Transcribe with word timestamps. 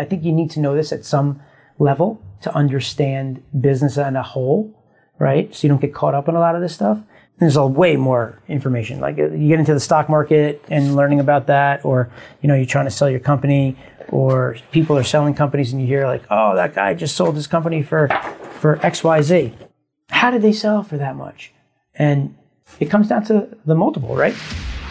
I 0.00 0.04
think 0.04 0.24
you 0.24 0.32
need 0.32 0.50
to 0.52 0.60
know 0.60 0.74
this 0.74 0.92
at 0.92 1.04
some 1.04 1.40
level 1.78 2.22
to 2.42 2.54
understand 2.54 3.42
business 3.60 3.98
as 3.98 4.14
a 4.14 4.22
whole, 4.22 4.74
right? 5.18 5.54
So 5.54 5.66
you 5.66 5.68
don't 5.68 5.80
get 5.80 5.94
caught 5.94 6.14
up 6.14 6.28
in 6.28 6.34
a 6.34 6.40
lot 6.40 6.54
of 6.54 6.62
this 6.62 6.74
stuff. 6.74 6.98
There's 7.38 7.56
a 7.56 7.66
way 7.66 7.96
more 7.96 8.40
information. 8.48 9.00
Like 9.00 9.18
uh, 9.18 9.30
you 9.30 9.48
get 9.48 9.58
into 9.58 9.74
the 9.74 9.80
stock 9.80 10.08
market 10.08 10.64
and 10.68 10.96
learning 10.96 11.20
about 11.20 11.46
that, 11.48 11.84
or 11.84 12.10
you 12.42 12.48
know, 12.48 12.54
you're 12.54 12.66
trying 12.66 12.84
to 12.86 12.90
sell 12.90 13.08
your 13.10 13.20
company, 13.20 13.76
or 14.08 14.56
people 14.72 14.96
are 14.96 15.04
selling 15.04 15.34
companies, 15.34 15.72
and 15.72 15.80
you 15.80 15.86
hear 15.86 16.06
like, 16.06 16.22
"Oh, 16.30 16.54
that 16.56 16.74
guy 16.74 16.92
just 16.92 17.16
sold 17.16 17.36
his 17.36 17.46
company 17.46 17.82
for 17.82 18.08
for 18.60 18.76
XYZ. 18.76 19.54
How 20.10 20.30
did 20.30 20.42
they 20.42 20.52
sell 20.52 20.82
for 20.82 20.98
that 20.98 21.16
much? 21.16 21.52
And 21.94 22.36
it 22.78 22.90
comes 22.90 23.08
down 23.08 23.24
to 23.24 23.48
the 23.64 23.74
multiple, 23.74 24.14
right? 24.14 24.34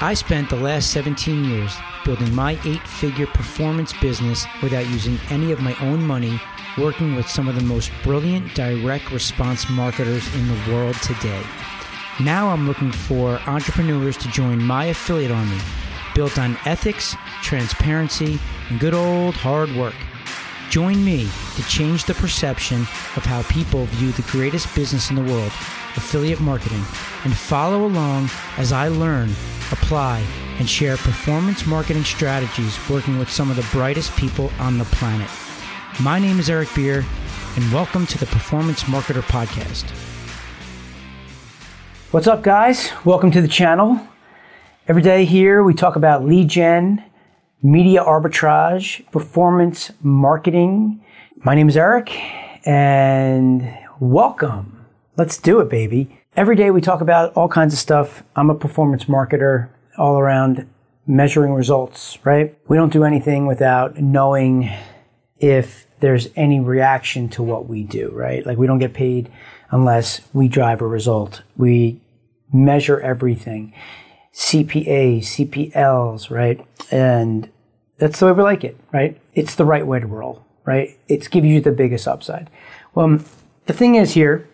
I 0.01 0.13
spent 0.13 0.49
the 0.49 0.55
last 0.55 0.91
17 0.91 1.43
years 1.43 1.75
building 2.05 2.33
my 2.33 2.57
eight 2.63 2.87
figure 2.87 3.27
performance 3.27 3.91
business 3.99 4.45
without 4.63 4.87
using 4.87 5.19
any 5.29 5.51
of 5.51 5.59
my 5.59 5.75
own 5.81 6.01
money, 6.01 6.39
working 6.77 7.15
with 7.15 7.27
some 7.27 7.49
of 7.49 7.55
the 7.55 7.63
most 7.63 7.91
brilliant 8.01 8.55
direct 8.55 9.11
response 9.11 9.69
marketers 9.69 10.25
in 10.35 10.47
the 10.47 10.71
world 10.71 10.95
today. 11.01 11.43
Now 12.21 12.47
I'm 12.47 12.65
looking 12.65 12.93
for 12.93 13.41
entrepreneurs 13.45 14.15
to 14.19 14.29
join 14.29 14.63
my 14.63 14.85
affiliate 14.85 15.31
army, 15.31 15.59
built 16.15 16.39
on 16.39 16.57
ethics, 16.65 17.17
transparency, 17.41 18.39
and 18.69 18.79
good 18.79 18.93
old 18.93 19.35
hard 19.35 19.69
work. 19.75 19.95
Join 20.69 21.03
me 21.03 21.27
to 21.57 21.63
change 21.63 22.05
the 22.05 22.13
perception 22.13 22.81
of 23.17 23.25
how 23.25 23.41
people 23.43 23.83
view 23.87 24.13
the 24.13 24.31
greatest 24.31 24.73
business 24.75 25.09
in 25.09 25.17
the 25.17 25.23
world, 25.23 25.51
affiliate 25.97 26.39
marketing, 26.39 26.85
and 27.25 27.35
follow 27.35 27.85
along 27.85 28.29
as 28.57 28.71
I 28.71 28.87
learn, 28.87 29.29
apply, 29.71 30.25
and 30.57 30.69
share 30.69 30.97
performance 30.97 31.65
marketing 31.65 32.03
strategies 32.03 32.77
working 32.89 33.17
with 33.19 33.29
some 33.29 33.49
of 33.49 33.55
the 33.55 33.67
brightest 33.71 34.15
people 34.15 34.51
on 34.59 34.77
the 34.77 34.85
planet. 34.85 35.29
My 36.01 36.19
name 36.19 36.39
is 36.39 36.49
Eric 36.49 36.69
Beer, 36.75 37.05
and 37.55 37.73
welcome 37.73 38.05
to 38.07 38.17
the 38.17 38.25
Performance 38.25 38.83
Marketer 38.83 39.21
Podcast. 39.21 39.89
What's 42.11 42.27
up, 42.27 42.41
guys? 42.41 42.91
Welcome 43.05 43.31
to 43.31 43.41
the 43.41 43.47
channel. 43.47 43.99
Every 44.87 45.01
day 45.01 45.25
here, 45.25 45.63
we 45.63 45.73
talk 45.73 45.95
about 45.95 46.25
lead 46.25 46.47
gen, 46.47 47.03
media 47.61 48.03
arbitrage, 48.03 49.09
performance 49.11 49.91
marketing. 50.01 51.03
My 51.43 51.55
name 51.55 51.69
is 51.69 51.77
Eric, 51.77 52.11
and 52.65 53.71
welcome. 53.99 54.85
Let's 55.17 55.37
do 55.37 55.59
it, 55.59 55.69
baby. 55.69 56.18
Every 56.35 56.55
day, 56.55 56.71
we 56.71 56.79
talk 56.79 57.01
about 57.01 57.33
all 57.33 57.47
kinds 57.47 57.73
of 57.73 57.79
stuff. 57.79 58.23
I'm 58.35 58.49
a 58.49 58.55
performance 58.55 59.05
marketer 59.05 59.69
all 59.97 60.19
around 60.19 60.69
measuring 61.07 61.53
results, 61.53 62.19
right? 62.23 62.55
We 62.67 62.77
don't 62.77 62.93
do 62.93 63.03
anything 63.03 63.47
without 63.47 63.97
knowing 63.97 64.71
if 65.39 65.87
there's 65.99 66.29
any 66.35 66.59
reaction 66.59 67.29
to 67.29 67.43
what 67.43 67.67
we 67.67 67.83
do, 67.83 68.11
right? 68.13 68.45
Like 68.45 68.57
we 68.57 68.67
don't 68.67 68.79
get 68.79 68.93
paid 68.93 69.31
unless 69.71 70.21
we 70.31 70.47
drive 70.47 70.81
a 70.81 70.87
result. 70.87 71.41
We 71.57 71.99
measure 72.53 72.99
everything. 72.99 73.73
CPAs, 74.33 75.23
CPLs, 75.23 76.29
right? 76.29 76.65
And 76.91 77.49
that's 77.97 78.19
the 78.19 78.27
way 78.27 78.31
we 78.31 78.43
like 78.43 78.63
it, 78.63 78.77
right? 78.93 79.19
It's 79.33 79.55
the 79.55 79.65
right 79.65 79.85
way 79.85 79.99
to 79.99 80.07
roll, 80.07 80.45
right? 80.63 80.97
It's 81.07 81.27
gives 81.27 81.47
you 81.47 81.59
the 81.59 81.71
biggest 81.71 82.07
upside. 82.07 82.49
Well, 82.93 83.19
the 83.65 83.73
thing 83.73 83.95
is 83.95 84.13
here, 84.13 84.48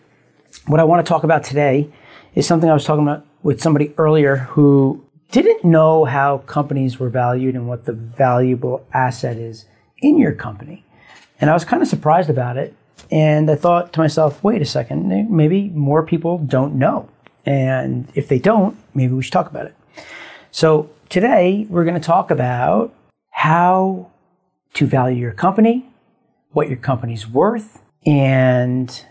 what 0.66 0.80
I 0.80 0.84
want 0.84 1.04
to 1.04 1.08
talk 1.08 1.24
about 1.24 1.44
today 1.44 1.88
is 2.34 2.46
something 2.46 2.68
I 2.68 2.74
was 2.74 2.84
talking 2.84 3.04
about 3.04 3.24
with 3.42 3.60
somebody 3.60 3.94
earlier 3.98 4.36
who 4.36 5.04
didn't 5.30 5.64
know 5.64 6.04
how 6.04 6.38
companies 6.38 6.98
were 6.98 7.08
valued 7.08 7.54
and 7.54 7.68
what 7.68 7.84
the 7.84 7.92
valuable 7.92 8.86
asset 8.92 9.36
is 9.36 9.66
in 9.98 10.18
your 10.18 10.32
company. 10.32 10.84
And 11.40 11.50
I 11.50 11.54
was 11.54 11.64
kind 11.64 11.82
of 11.82 11.88
surprised 11.88 12.30
about 12.30 12.56
it. 12.56 12.74
And 13.10 13.50
I 13.50 13.54
thought 13.54 13.92
to 13.92 14.00
myself, 14.00 14.42
wait 14.42 14.60
a 14.62 14.64
second, 14.64 15.30
maybe 15.30 15.68
more 15.68 16.04
people 16.04 16.38
don't 16.38 16.74
know. 16.74 17.08
And 17.44 18.08
if 18.14 18.26
they 18.26 18.40
don't, 18.40 18.76
maybe 18.94 19.12
we 19.12 19.22
should 19.22 19.32
talk 19.32 19.48
about 19.48 19.66
it. 19.66 19.74
So 20.50 20.90
today 21.08 21.66
we're 21.68 21.84
going 21.84 22.00
to 22.00 22.00
talk 22.00 22.30
about 22.30 22.92
how 23.30 24.10
to 24.74 24.86
value 24.86 25.20
your 25.20 25.32
company, 25.32 25.86
what 26.50 26.68
your 26.68 26.78
company's 26.78 27.28
worth, 27.28 27.82
and 28.04 29.04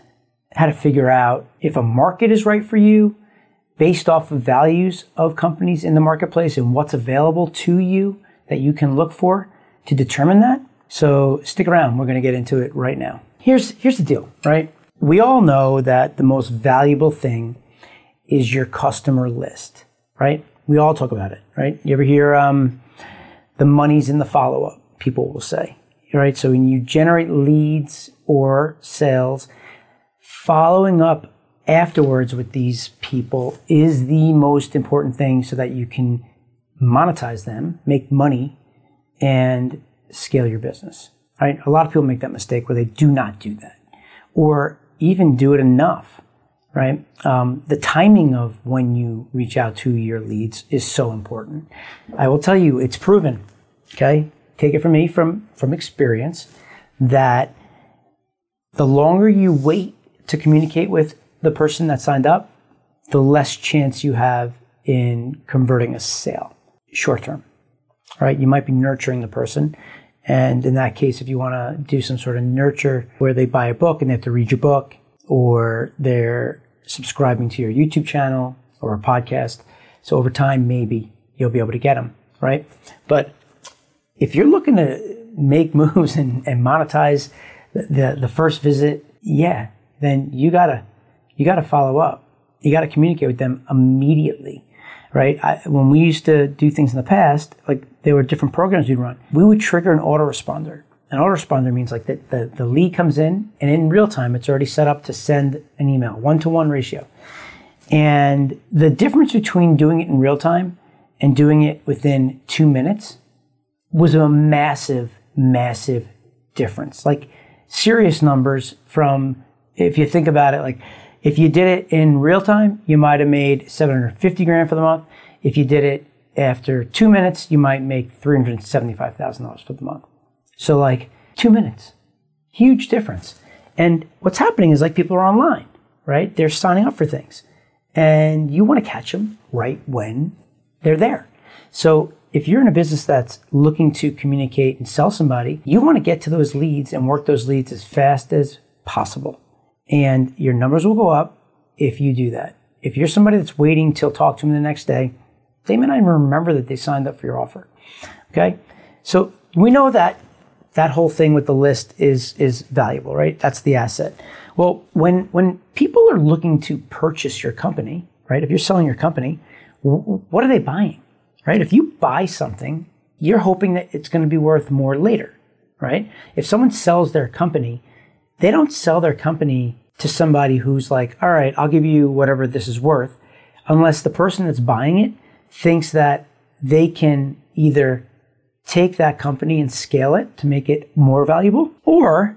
how 0.56 0.66
to 0.66 0.72
figure 0.72 1.10
out 1.10 1.46
if 1.60 1.76
a 1.76 1.82
market 1.82 2.30
is 2.30 2.46
right 2.46 2.64
for 2.64 2.76
you 2.78 3.14
based 3.78 4.08
off 4.08 4.32
of 4.32 4.40
values 4.40 5.04
of 5.16 5.36
companies 5.36 5.84
in 5.84 5.94
the 5.94 6.00
marketplace 6.00 6.56
and 6.56 6.74
what's 6.74 6.94
available 6.94 7.46
to 7.48 7.78
you 7.78 8.18
that 8.48 8.58
you 8.58 8.72
can 8.72 8.96
look 8.96 9.12
for 9.12 9.48
to 9.84 9.94
determine 9.94 10.40
that. 10.40 10.60
So 10.88 11.40
stick 11.44 11.68
around. 11.68 11.98
We're 11.98 12.06
going 12.06 12.16
to 12.16 12.22
get 12.22 12.34
into 12.34 12.58
it 12.58 12.74
right 12.74 12.96
now. 12.96 13.20
Here's, 13.38 13.72
here's 13.72 13.98
the 13.98 14.04
deal, 14.04 14.32
right? 14.44 14.72
We 14.98 15.20
all 15.20 15.42
know 15.42 15.82
that 15.82 16.16
the 16.16 16.22
most 16.22 16.48
valuable 16.48 17.10
thing 17.10 17.56
is 18.26 18.54
your 18.54 18.64
customer 18.64 19.28
list, 19.28 19.84
right? 20.18 20.42
We 20.66 20.78
all 20.78 20.94
talk 20.94 21.12
about 21.12 21.32
it, 21.32 21.42
right? 21.56 21.78
You 21.84 21.92
ever 21.92 22.02
hear 22.02 22.34
um, 22.34 22.80
the 23.58 23.66
money's 23.66 24.08
in 24.08 24.18
the 24.18 24.24
follow 24.24 24.64
up, 24.64 24.80
people 24.98 25.30
will 25.30 25.42
say, 25.42 25.76
right? 26.14 26.36
So 26.36 26.50
when 26.50 26.66
you 26.66 26.80
generate 26.80 27.28
leads 27.28 28.10
or 28.26 28.78
sales, 28.80 29.48
following 30.26 31.00
up 31.00 31.32
afterwards 31.68 32.34
with 32.34 32.50
these 32.52 32.88
people 33.00 33.58
is 33.68 34.06
the 34.06 34.32
most 34.32 34.74
important 34.74 35.14
thing 35.14 35.42
so 35.42 35.54
that 35.54 35.70
you 35.70 35.86
can 35.86 36.24
monetize 36.82 37.44
them, 37.44 37.78
make 37.86 38.10
money, 38.10 38.58
and 39.20 39.82
scale 40.10 40.46
your 40.46 40.58
business. 40.58 41.10
Right? 41.40 41.58
A 41.64 41.70
lot 41.70 41.86
of 41.86 41.92
people 41.92 42.02
make 42.02 42.20
that 42.20 42.32
mistake 42.32 42.68
where 42.68 42.74
they 42.74 42.84
do 42.84 43.08
not 43.08 43.38
do 43.38 43.54
that, 43.56 43.78
or 44.34 44.80
even 44.98 45.36
do 45.36 45.52
it 45.54 45.60
enough. 45.60 46.20
Right? 46.74 47.04
Um, 47.24 47.62
the 47.68 47.76
timing 47.76 48.34
of 48.34 48.58
when 48.64 48.96
you 48.96 49.28
reach 49.32 49.56
out 49.56 49.76
to 49.76 49.94
your 49.94 50.20
leads 50.20 50.64
is 50.70 50.84
so 50.84 51.12
important. 51.12 51.68
I 52.18 52.28
will 52.28 52.38
tell 52.38 52.56
you, 52.56 52.78
it's 52.78 52.96
proven. 52.96 53.44
Okay, 53.94 54.30
take 54.58 54.74
it 54.74 54.82
from 54.82 54.92
me 54.92 55.06
from 55.06 55.48
from 55.54 55.72
experience 55.72 56.52
that 57.00 57.54
the 58.74 58.86
longer 58.86 59.28
you 59.28 59.52
wait 59.52 59.95
to 60.26 60.36
communicate 60.36 60.90
with 60.90 61.18
the 61.42 61.50
person 61.50 61.86
that 61.88 62.00
signed 62.00 62.26
up, 62.26 62.50
the 63.10 63.20
less 63.20 63.56
chance 63.56 64.02
you 64.02 64.14
have 64.14 64.54
in 64.84 65.42
converting 65.46 65.94
a 65.94 66.00
sale 66.00 66.56
short 66.92 67.24
term. 67.24 67.44
Right? 68.20 68.38
You 68.38 68.46
might 68.46 68.66
be 68.66 68.72
nurturing 68.72 69.20
the 69.20 69.28
person 69.28 69.76
and 70.26 70.66
in 70.66 70.74
that 70.74 70.96
case, 70.96 71.20
if 71.20 71.28
you 71.28 71.38
want 71.38 71.54
to 71.54 71.82
do 71.82 72.02
some 72.02 72.18
sort 72.18 72.36
of 72.36 72.42
nurture 72.42 73.08
where 73.18 73.32
they 73.32 73.46
buy 73.46 73.68
a 73.68 73.74
book 73.74 74.02
and 74.02 74.10
they 74.10 74.14
have 74.14 74.22
to 74.22 74.32
read 74.32 74.50
your 74.50 74.58
book, 74.58 74.96
or 75.28 75.92
they're 75.98 76.62
subscribing 76.86 77.48
to 77.50 77.62
your 77.62 77.70
YouTube 77.70 78.06
channel 78.06 78.56
or 78.80 78.94
a 78.94 78.98
podcast, 78.98 79.62
so 80.02 80.16
over 80.16 80.30
time, 80.30 80.66
maybe 80.66 81.12
you'll 81.36 81.50
be 81.50 81.58
able 81.58 81.72
to 81.72 81.78
get 81.78 81.94
them, 81.94 82.14
right? 82.40 82.66
But 83.06 83.34
if 84.16 84.34
you're 84.34 84.46
looking 84.46 84.76
to 84.76 85.16
make 85.36 85.74
moves 85.74 86.16
and, 86.16 86.46
and 86.46 86.64
monetize 86.64 87.30
the, 87.72 87.82
the, 87.82 88.18
the 88.22 88.28
first 88.28 88.62
visit, 88.62 89.04
yeah, 89.22 89.68
then 90.00 90.30
you 90.32 90.50
gotta 90.50 90.84
you 91.36 91.44
gotta 91.44 91.62
follow 91.62 91.98
up. 91.98 92.24
You 92.60 92.72
gotta 92.72 92.88
communicate 92.88 93.28
with 93.28 93.38
them 93.38 93.64
immediately 93.70 94.64
right? 95.16 95.42
I, 95.42 95.62
when 95.64 95.88
we 95.88 96.00
used 96.00 96.26
to 96.26 96.46
do 96.46 96.70
things 96.70 96.92
in 96.92 96.98
the 96.98 97.02
past, 97.02 97.54
like 97.66 97.84
there 98.02 98.14
were 98.14 98.22
different 98.22 98.52
programs 98.52 98.86
we'd 98.86 98.98
run, 98.98 99.18
we 99.32 99.44
would 99.44 99.60
trigger 99.60 99.90
an 99.90 99.98
autoresponder. 99.98 100.82
An 101.10 101.18
autoresponder 101.18 101.72
means 101.72 101.90
like 101.90 102.04
the, 102.04 102.16
the, 102.28 102.50
the 102.54 102.66
lead 102.66 102.92
comes 102.92 103.16
in 103.16 103.50
and 103.58 103.70
in 103.70 103.88
real 103.88 104.08
time, 104.08 104.36
it's 104.36 104.46
already 104.46 104.66
set 104.66 104.86
up 104.86 105.04
to 105.04 105.14
send 105.14 105.62
an 105.78 105.88
email, 105.88 106.12
one 106.12 106.38
to 106.40 106.50
one 106.50 106.68
ratio. 106.68 107.06
And 107.90 108.60
the 108.70 108.90
difference 108.90 109.32
between 109.32 109.76
doing 109.76 110.02
it 110.02 110.08
in 110.08 110.18
real 110.18 110.36
time 110.36 110.76
and 111.18 111.34
doing 111.34 111.62
it 111.62 111.80
within 111.86 112.42
two 112.46 112.68
minutes 112.68 113.16
was 113.90 114.14
a 114.14 114.28
massive, 114.28 115.12
massive 115.34 116.08
difference. 116.54 117.06
Like 117.06 117.30
serious 117.68 118.20
numbers 118.20 118.74
from, 118.84 119.44
if 119.76 119.98
you 119.98 120.06
think 120.06 120.26
about 120.26 120.54
it, 120.54 120.60
like 120.60 120.78
if 121.22 121.38
you 121.38 121.48
did 121.48 121.66
it 121.66 121.88
in 121.90 122.18
real 122.20 122.40
time, 122.40 122.82
you 122.86 122.98
might 122.98 123.20
have 123.20 123.28
made 123.28 123.70
750 123.70 124.44
grand 124.44 124.68
for 124.68 124.74
the 124.74 124.80
month. 124.80 125.04
If 125.42 125.56
you 125.56 125.64
did 125.64 125.84
it 125.84 126.06
after 126.36 126.84
two 126.84 127.08
minutes, 127.08 127.50
you 127.50 127.58
might 127.58 127.82
make 127.82 128.20
$375,000 128.20 129.64
for 129.64 129.72
the 129.72 129.84
month. 129.84 130.04
So 130.56 130.78
like 130.78 131.10
two 131.34 131.50
minutes, 131.50 131.92
huge 132.50 132.88
difference. 132.88 133.40
And 133.76 134.06
what's 134.20 134.38
happening 134.38 134.70
is 134.70 134.80
like 134.80 134.94
people 134.94 135.16
are 135.16 135.24
online, 135.24 135.66
right? 136.06 136.34
They're 136.34 136.48
signing 136.48 136.86
up 136.86 136.94
for 136.94 137.06
things 137.06 137.42
and 137.94 138.50
you 138.50 138.64
want 138.64 138.82
to 138.82 138.90
catch 138.90 139.12
them 139.12 139.38
right 139.52 139.80
when 139.86 140.36
they're 140.82 140.96
there. 140.96 141.28
So 141.70 142.12
if 142.32 142.46
you're 142.46 142.60
in 142.60 142.68
a 142.68 142.72
business 142.72 143.04
that's 143.04 143.40
looking 143.50 143.92
to 143.94 144.12
communicate 144.12 144.78
and 144.78 144.88
sell 144.88 145.10
somebody, 145.10 145.60
you 145.64 145.80
want 145.80 145.96
to 145.96 146.02
get 146.02 146.20
to 146.22 146.30
those 146.30 146.54
leads 146.54 146.92
and 146.92 147.08
work 147.08 147.26
those 147.26 147.48
leads 147.48 147.72
as 147.72 147.84
fast 147.84 148.32
as 148.32 148.58
possible. 148.84 149.40
And 149.88 150.34
your 150.36 150.54
numbers 150.54 150.84
will 150.84 150.94
go 150.94 151.08
up 151.08 151.38
if 151.78 152.00
you 152.00 152.12
do 152.12 152.30
that. 152.30 152.56
If 152.82 152.96
you're 152.96 153.08
somebody 153.08 153.36
that's 153.36 153.58
waiting 153.58 153.92
till 153.92 154.10
talk 154.10 154.38
to 154.38 154.46
them 154.46 154.54
the 154.54 154.60
next 154.60 154.86
day, 154.86 155.12
they 155.66 155.76
may 155.76 155.86
not 155.86 155.96
even 155.96 156.08
remember 156.08 156.52
that 156.54 156.66
they 156.66 156.76
signed 156.76 157.06
up 157.08 157.18
for 157.18 157.26
your 157.26 157.40
offer. 157.40 157.68
Okay. 158.30 158.58
So 159.02 159.32
we 159.54 159.70
know 159.70 159.90
that 159.90 160.20
that 160.74 160.90
whole 160.90 161.08
thing 161.08 161.34
with 161.34 161.46
the 161.46 161.54
list 161.54 161.94
is 161.98 162.34
is 162.38 162.62
valuable, 162.62 163.14
right? 163.16 163.38
That's 163.38 163.60
the 163.62 163.74
asset. 163.74 164.14
Well, 164.56 164.84
when 164.92 165.28
when 165.32 165.58
people 165.74 166.08
are 166.10 166.18
looking 166.18 166.60
to 166.62 166.78
purchase 166.78 167.42
your 167.42 167.52
company, 167.52 168.06
right? 168.28 168.42
If 168.42 168.50
you're 168.50 168.58
selling 168.58 168.86
your 168.86 168.94
company, 168.94 169.38
w- 169.82 170.22
what 170.30 170.44
are 170.44 170.48
they 170.48 170.58
buying, 170.58 171.02
right? 171.46 171.60
If 171.60 171.72
you 171.72 171.94
buy 171.98 172.26
something, 172.26 172.86
you're 173.18 173.38
hoping 173.38 173.74
that 173.74 173.88
it's 173.92 174.08
going 174.08 174.22
to 174.22 174.28
be 174.28 174.36
worth 174.36 174.70
more 174.70 174.98
later, 174.98 175.34
right? 175.80 176.10
If 176.36 176.46
someone 176.46 176.70
sells 176.70 177.12
their 177.12 177.28
company, 177.28 177.82
they 178.38 178.50
don't 178.50 178.72
sell 178.72 179.00
their 179.00 179.14
company 179.14 179.76
to 179.98 180.08
somebody 180.08 180.58
who's 180.58 180.90
like, 180.90 181.16
all 181.22 181.30
right, 181.30 181.54
I'll 181.56 181.68
give 181.68 181.84
you 181.84 182.10
whatever 182.10 182.46
this 182.46 182.68
is 182.68 182.80
worth, 182.80 183.16
unless 183.66 184.02
the 184.02 184.10
person 184.10 184.46
that's 184.46 184.60
buying 184.60 184.98
it 184.98 185.12
thinks 185.50 185.90
that 185.92 186.26
they 186.62 186.88
can 186.88 187.36
either 187.54 188.06
take 188.66 188.96
that 188.96 189.18
company 189.18 189.60
and 189.60 189.72
scale 189.72 190.14
it 190.14 190.36
to 190.36 190.46
make 190.46 190.68
it 190.68 190.94
more 190.96 191.24
valuable, 191.24 191.70
or 191.84 192.36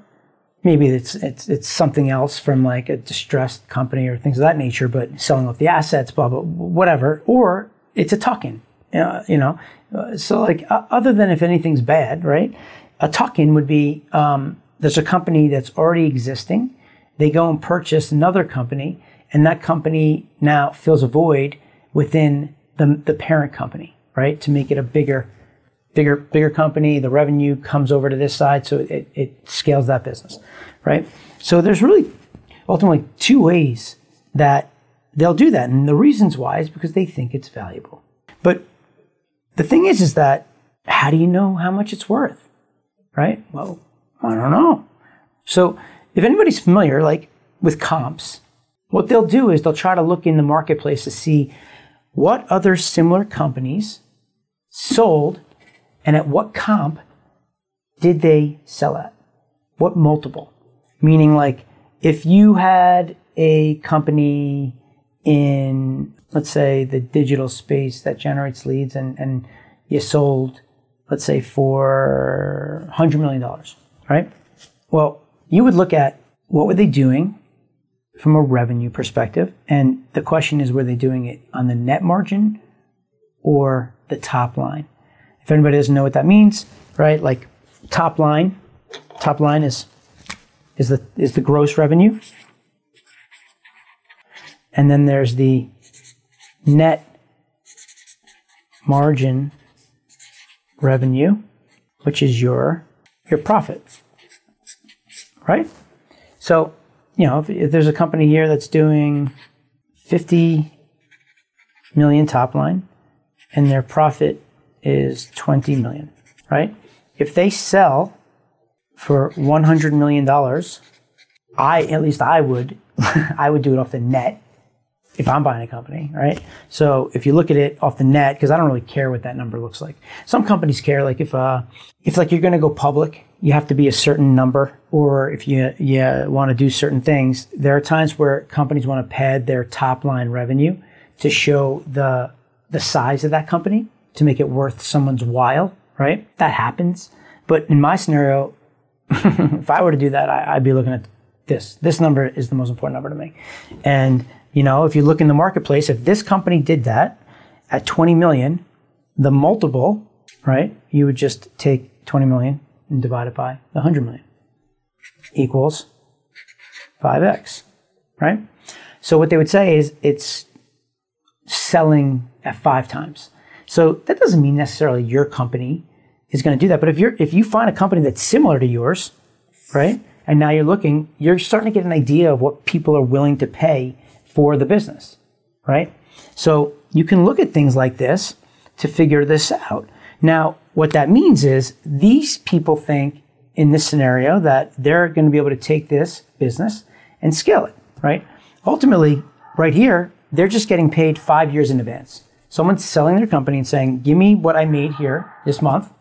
maybe 0.63 0.87
it's 0.87 1.15
it's 1.15 1.49
it's 1.49 1.67
something 1.67 2.09
else 2.09 2.39
from 2.39 2.63
like 2.63 2.87
a 2.87 2.97
distressed 2.97 3.67
company 3.67 4.07
or 4.07 4.17
things 4.17 4.37
of 4.37 4.41
that 4.41 4.57
nature, 4.57 4.87
but 4.87 5.19
selling 5.19 5.47
off 5.47 5.57
the 5.57 5.67
assets, 5.67 6.11
blah 6.11 6.29
blah, 6.29 6.41
whatever, 6.41 7.21
or 7.25 7.69
it's 7.95 8.13
a 8.13 8.17
tuck-in. 8.17 8.61
Uh, 8.93 9.23
you 9.27 9.37
know, 9.37 9.59
uh, 9.95 10.15
so 10.15 10.41
like 10.41 10.63
uh, 10.69 10.83
other 10.91 11.11
than 11.11 11.29
if 11.29 11.41
anything's 11.41 11.81
bad, 11.81 12.23
right? 12.23 12.53
A 13.01 13.09
tuck-in 13.09 13.53
would 13.53 13.67
be 13.67 14.03
um, 14.11 14.61
there's 14.79 14.97
a 14.97 15.03
company 15.03 15.47
that's 15.47 15.71
already 15.77 16.05
existing. 16.05 16.75
They 17.17 17.29
go 17.29 17.49
and 17.49 17.61
purchase 17.61 18.11
another 18.11 18.43
company, 18.43 19.03
and 19.33 19.45
that 19.45 19.61
company 19.61 20.29
now 20.39 20.71
fills 20.71 21.03
a 21.03 21.07
void 21.07 21.57
within 21.93 22.55
the, 22.77 23.01
the 23.05 23.13
parent 23.13 23.51
company, 23.51 23.95
right? 24.15 24.39
To 24.41 24.51
make 24.51 24.71
it 24.71 24.77
a 24.77 24.83
bigger, 24.83 25.29
bigger, 25.93 26.15
bigger 26.15 26.49
company. 26.49 26.99
The 26.99 27.09
revenue 27.09 27.55
comes 27.55 27.91
over 27.91 28.09
to 28.09 28.15
this 28.15 28.33
side, 28.33 28.65
so 28.65 28.79
it, 28.79 29.09
it 29.13 29.49
scales 29.49 29.87
that 29.87 30.03
business, 30.03 30.39
right? 30.85 31.07
So 31.39 31.61
there's 31.61 31.81
really 31.81 32.09
ultimately 32.67 33.03
two 33.17 33.41
ways 33.41 33.97
that 34.33 34.71
they'll 35.13 35.33
do 35.33 35.51
that. 35.51 35.69
And 35.69 35.87
the 35.87 35.95
reasons 35.95 36.37
why 36.37 36.59
is 36.59 36.69
because 36.69 36.93
they 36.93 37.05
think 37.05 37.33
it's 37.33 37.49
valuable. 37.49 38.01
But 38.41 38.63
the 39.57 39.63
thing 39.63 39.85
is, 39.85 40.01
is 40.01 40.13
that 40.13 40.47
how 40.85 41.11
do 41.11 41.17
you 41.17 41.27
know 41.27 41.55
how 41.55 41.71
much 41.71 41.91
it's 41.91 42.07
worth? 42.07 42.47
Right? 43.15 43.43
Well, 43.51 43.79
I 44.21 44.35
don't 44.35 44.51
know. 44.51 44.85
So 45.45 45.79
if 46.15 46.23
anybody's 46.23 46.59
familiar, 46.59 47.01
like 47.01 47.29
with 47.61 47.79
comps, 47.79 48.41
what 48.89 49.07
they'll 49.07 49.25
do 49.25 49.49
is 49.49 49.61
they'll 49.61 49.73
try 49.73 49.95
to 49.95 50.01
look 50.01 50.25
in 50.25 50.37
the 50.37 50.43
marketplace 50.43 51.03
to 51.03 51.11
see 51.11 51.53
what 52.11 52.47
other 52.49 52.75
similar 52.75 53.23
companies 53.23 53.99
sold 54.69 55.39
and 56.05 56.15
at 56.15 56.27
what 56.27 56.53
comp 56.53 56.99
did 57.99 58.21
they 58.21 58.59
sell 58.65 58.97
at? 58.97 59.13
What 59.77 59.95
multiple? 59.95 60.53
Meaning, 61.01 61.35
like, 61.35 61.65
if 62.01 62.25
you 62.25 62.55
had 62.55 63.15
a 63.37 63.75
company 63.75 64.75
in, 65.23 66.13
let's 66.31 66.49
say, 66.49 66.83
the 66.83 66.99
digital 66.99 67.49
space 67.49 68.01
that 68.01 68.17
generates 68.17 68.65
leads 68.65 68.95
and, 68.95 69.17
and 69.19 69.45
you 69.87 69.99
sold, 69.99 70.61
let's 71.09 71.23
say, 71.23 71.41
for 71.41 72.89
$100 72.97 73.19
million, 73.19 73.43
right? 74.09 74.31
Well, 74.91 75.21
you 75.47 75.63
would 75.63 75.75
look 75.75 75.93
at 75.93 76.19
what 76.47 76.67
were 76.67 76.73
they 76.73 76.87
doing 76.87 77.37
from 78.19 78.35
a 78.35 78.41
revenue 78.41 78.89
perspective, 78.89 79.53
and 79.67 80.05
the 80.13 80.21
question 80.21 80.59
is, 80.59 80.71
were 80.71 80.83
they 80.83 80.95
doing 80.95 81.25
it 81.25 81.41
on 81.53 81.67
the 81.67 81.75
net 81.75 82.03
margin 82.03 82.59
or 83.41 83.93
the 84.09 84.17
top 84.17 84.57
line? 84.57 84.87
If 85.41 85.51
anybody 85.51 85.77
doesn't 85.77 85.93
know 85.93 86.03
what 86.03 86.13
that 86.13 86.25
means, 86.25 86.65
right? 86.97 87.21
Like 87.21 87.47
top 87.89 88.19
line, 88.19 88.59
top 89.19 89.39
line 89.39 89.63
is 89.63 89.85
is 90.77 90.89
the 90.89 91.01
is 91.17 91.33
the 91.33 91.41
gross 91.41 91.77
revenue, 91.77 92.19
and 94.73 94.89
then 94.91 95.05
there's 95.05 95.35
the 95.35 95.67
net 96.65 97.05
margin 98.87 99.51
revenue, 100.81 101.37
which 102.03 102.21
is 102.21 102.41
your 102.41 102.85
your 103.29 103.39
profit 103.39 104.01
right? 105.49 105.67
So, 106.37 106.73
you 107.17 107.25
know, 107.25 107.39
if, 107.39 107.49
if 107.49 107.71
there's 107.71 107.87
a 107.87 107.93
company 107.93 108.27
here 108.27 108.47
that's 108.47 108.67
doing 108.67 109.31
50 109.95 110.71
million 111.95 112.27
top 112.27 112.53
line 112.53 112.87
and 113.53 113.69
their 113.69 113.81
profit 113.81 114.41
is 114.83 115.29
20 115.35 115.75
million, 115.75 116.11
right? 116.51 116.73
If 117.17 117.33
they 117.33 117.49
sell 117.49 118.15
for 118.95 119.31
100 119.35 119.93
million 119.93 120.23
dollars, 120.23 120.81
I 121.57 121.83
at 121.83 122.01
least 122.01 122.21
I 122.21 122.41
would 122.41 122.77
I 123.37 123.49
would 123.49 123.61
do 123.61 123.73
it 123.73 123.79
off 123.79 123.91
the 123.91 123.99
net 123.99 124.41
if 125.19 125.27
I'm 125.27 125.43
buying 125.43 125.61
a 125.61 125.67
company, 125.67 126.09
right? 126.13 126.41
So 126.69 127.11
if 127.13 127.25
you 127.25 127.33
look 127.33 127.51
at 127.51 127.57
it 127.57 127.77
off 127.83 127.97
the 127.97 128.05
net, 128.05 128.37
because 128.37 128.51
I 128.51 128.57
don't 128.57 128.67
really 128.67 128.81
care 128.81 129.11
what 129.11 129.23
that 129.23 129.35
number 129.35 129.59
looks 129.59 129.81
like. 129.81 129.97
Some 130.25 130.45
companies 130.45 130.79
care, 130.79 131.03
like 131.03 131.19
if 131.19 131.35
uh, 131.35 131.63
if 132.05 132.15
like 132.15 132.31
you're 132.31 132.39
going 132.41 132.53
to 132.53 132.59
go 132.59 132.69
public, 132.69 133.25
you 133.41 133.51
have 133.51 133.67
to 133.67 133.75
be 133.75 133.89
a 133.89 133.91
certain 133.91 134.33
number, 134.33 134.79
or 134.91 135.29
if 135.29 135.45
you 135.45 135.75
you 135.77 136.25
want 136.27 136.49
to 136.49 136.55
do 136.55 136.69
certain 136.69 137.01
things. 137.01 137.47
There 137.47 137.75
are 137.75 137.81
times 137.81 138.17
where 138.17 138.41
companies 138.41 138.87
want 138.87 139.05
to 139.05 139.13
pad 139.13 139.45
their 139.45 139.65
top 139.65 140.05
line 140.05 140.29
revenue 140.29 140.77
to 141.19 141.29
show 141.29 141.83
the 141.85 142.31
the 142.69 142.79
size 142.79 143.25
of 143.25 143.31
that 143.31 143.47
company 143.47 143.87
to 144.13 144.23
make 144.23 144.39
it 144.39 144.47
worth 144.47 144.81
someone's 144.81 145.23
while, 145.23 145.75
right? 145.97 146.25
That 146.37 146.53
happens. 146.53 147.11
But 147.45 147.69
in 147.69 147.81
my 147.81 147.97
scenario, 147.97 148.53
if 149.09 149.69
I 149.69 149.81
were 149.81 149.91
to 149.91 149.97
do 149.97 150.11
that, 150.11 150.29
I, 150.29 150.55
I'd 150.55 150.63
be 150.63 150.71
looking 150.71 150.93
at 150.93 151.05
this. 151.47 151.75
This 151.75 151.99
number 151.99 152.25
is 152.25 152.47
the 152.47 152.55
most 152.55 152.69
important 152.69 152.93
number 152.93 153.09
to 153.09 153.15
me, 153.15 153.33
and 153.83 154.25
you 154.53 154.63
know, 154.63 154.85
if 154.85 154.95
you 154.95 155.03
look 155.03 155.21
in 155.21 155.27
the 155.27 155.33
marketplace, 155.33 155.89
if 155.89 156.05
this 156.05 156.23
company 156.23 156.59
did 156.59 156.83
that 156.85 157.21
at 157.69 157.85
20 157.85 158.15
million, 158.15 158.65
the 159.17 159.31
multiple, 159.31 160.05
right, 160.45 160.75
you 160.89 161.05
would 161.05 161.15
just 161.15 161.55
take 161.57 162.05
20 162.05 162.25
million 162.25 162.59
and 162.89 163.01
divide 163.01 163.27
it 163.27 163.35
by 163.35 163.59
the 163.73 163.79
100 163.79 164.03
million 164.03 164.23
equals 165.33 165.85
5x, 167.03 167.63
right? 168.19 168.39
So 169.01 169.17
what 169.17 169.29
they 169.29 169.37
would 169.37 169.49
say 169.49 169.77
is 169.77 169.93
it's 170.01 170.45
selling 171.45 172.29
at 172.43 172.55
five 172.55 172.87
times. 172.87 173.29
So 173.65 173.93
that 174.05 174.19
doesn't 174.19 174.41
mean 174.41 174.55
necessarily 174.55 175.03
your 175.03 175.25
company 175.25 175.85
is 176.29 176.41
going 176.41 176.57
to 176.57 176.63
do 176.63 176.67
that. 176.69 176.79
But 176.79 176.89
if 176.89 176.99
you're 176.99 177.15
if 177.19 177.33
you 177.33 177.43
find 177.43 177.69
a 177.69 177.73
company 177.73 178.01
that's 178.01 178.21
similar 178.21 178.59
to 178.59 178.65
yours, 178.65 179.11
right, 179.73 179.99
and 180.27 180.39
now 180.39 180.49
you're 180.49 180.63
looking, 180.63 181.09
you're 181.17 181.39
starting 181.39 181.71
to 181.71 181.77
get 181.77 181.85
an 181.85 181.91
idea 181.91 182.33
of 182.33 182.41
what 182.41 182.65
people 182.65 182.95
are 182.95 183.01
willing 183.01 183.37
to 183.37 183.47
pay 183.47 183.95
for 184.29 184.55
the 184.55 184.65
business, 184.65 185.17
right? 185.67 185.91
So 186.35 186.73
you 186.91 187.03
can 187.03 187.25
look 187.25 187.39
at 187.39 187.51
things 187.51 187.75
like 187.75 187.97
this 187.97 188.35
to 188.77 188.87
figure 188.87 189.25
this 189.25 189.51
out. 189.51 189.89
Now, 190.21 190.57
what 190.73 190.91
that 190.91 191.09
means 191.09 191.43
is 191.43 191.73
these 191.85 192.37
people 192.37 192.75
think 192.75 193.21
in 193.55 193.71
this 193.71 193.85
scenario 193.85 194.39
that 194.39 194.71
they're 194.77 195.09
going 195.09 195.25
to 195.25 195.31
be 195.31 195.37
able 195.37 195.49
to 195.49 195.55
take 195.57 195.89
this 195.89 196.21
business 196.37 196.85
and 197.21 197.35
scale 197.35 197.65
it, 197.65 197.75
right? 198.01 198.25
Ultimately, 198.65 199.23
right 199.57 199.73
here, 199.73 200.11
they're 200.31 200.47
just 200.47 200.69
getting 200.69 200.89
paid 200.89 201.17
five 201.17 201.53
years 201.53 201.71
in 201.71 201.79
advance. 201.79 202.23
Someone's 202.49 202.85
selling 202.85 203.15
their 203.17 203.27
company 203.27 203.57
and 203.57 203.67
saying, 203.67 204.01
give 204.01 204.17
me 204.17 204.35
what 204.35 204.55
I 204.55 204.65
made 204.65 204.93
here 204.95 205.33
this 205.45 205.61
month, 205.61 205.91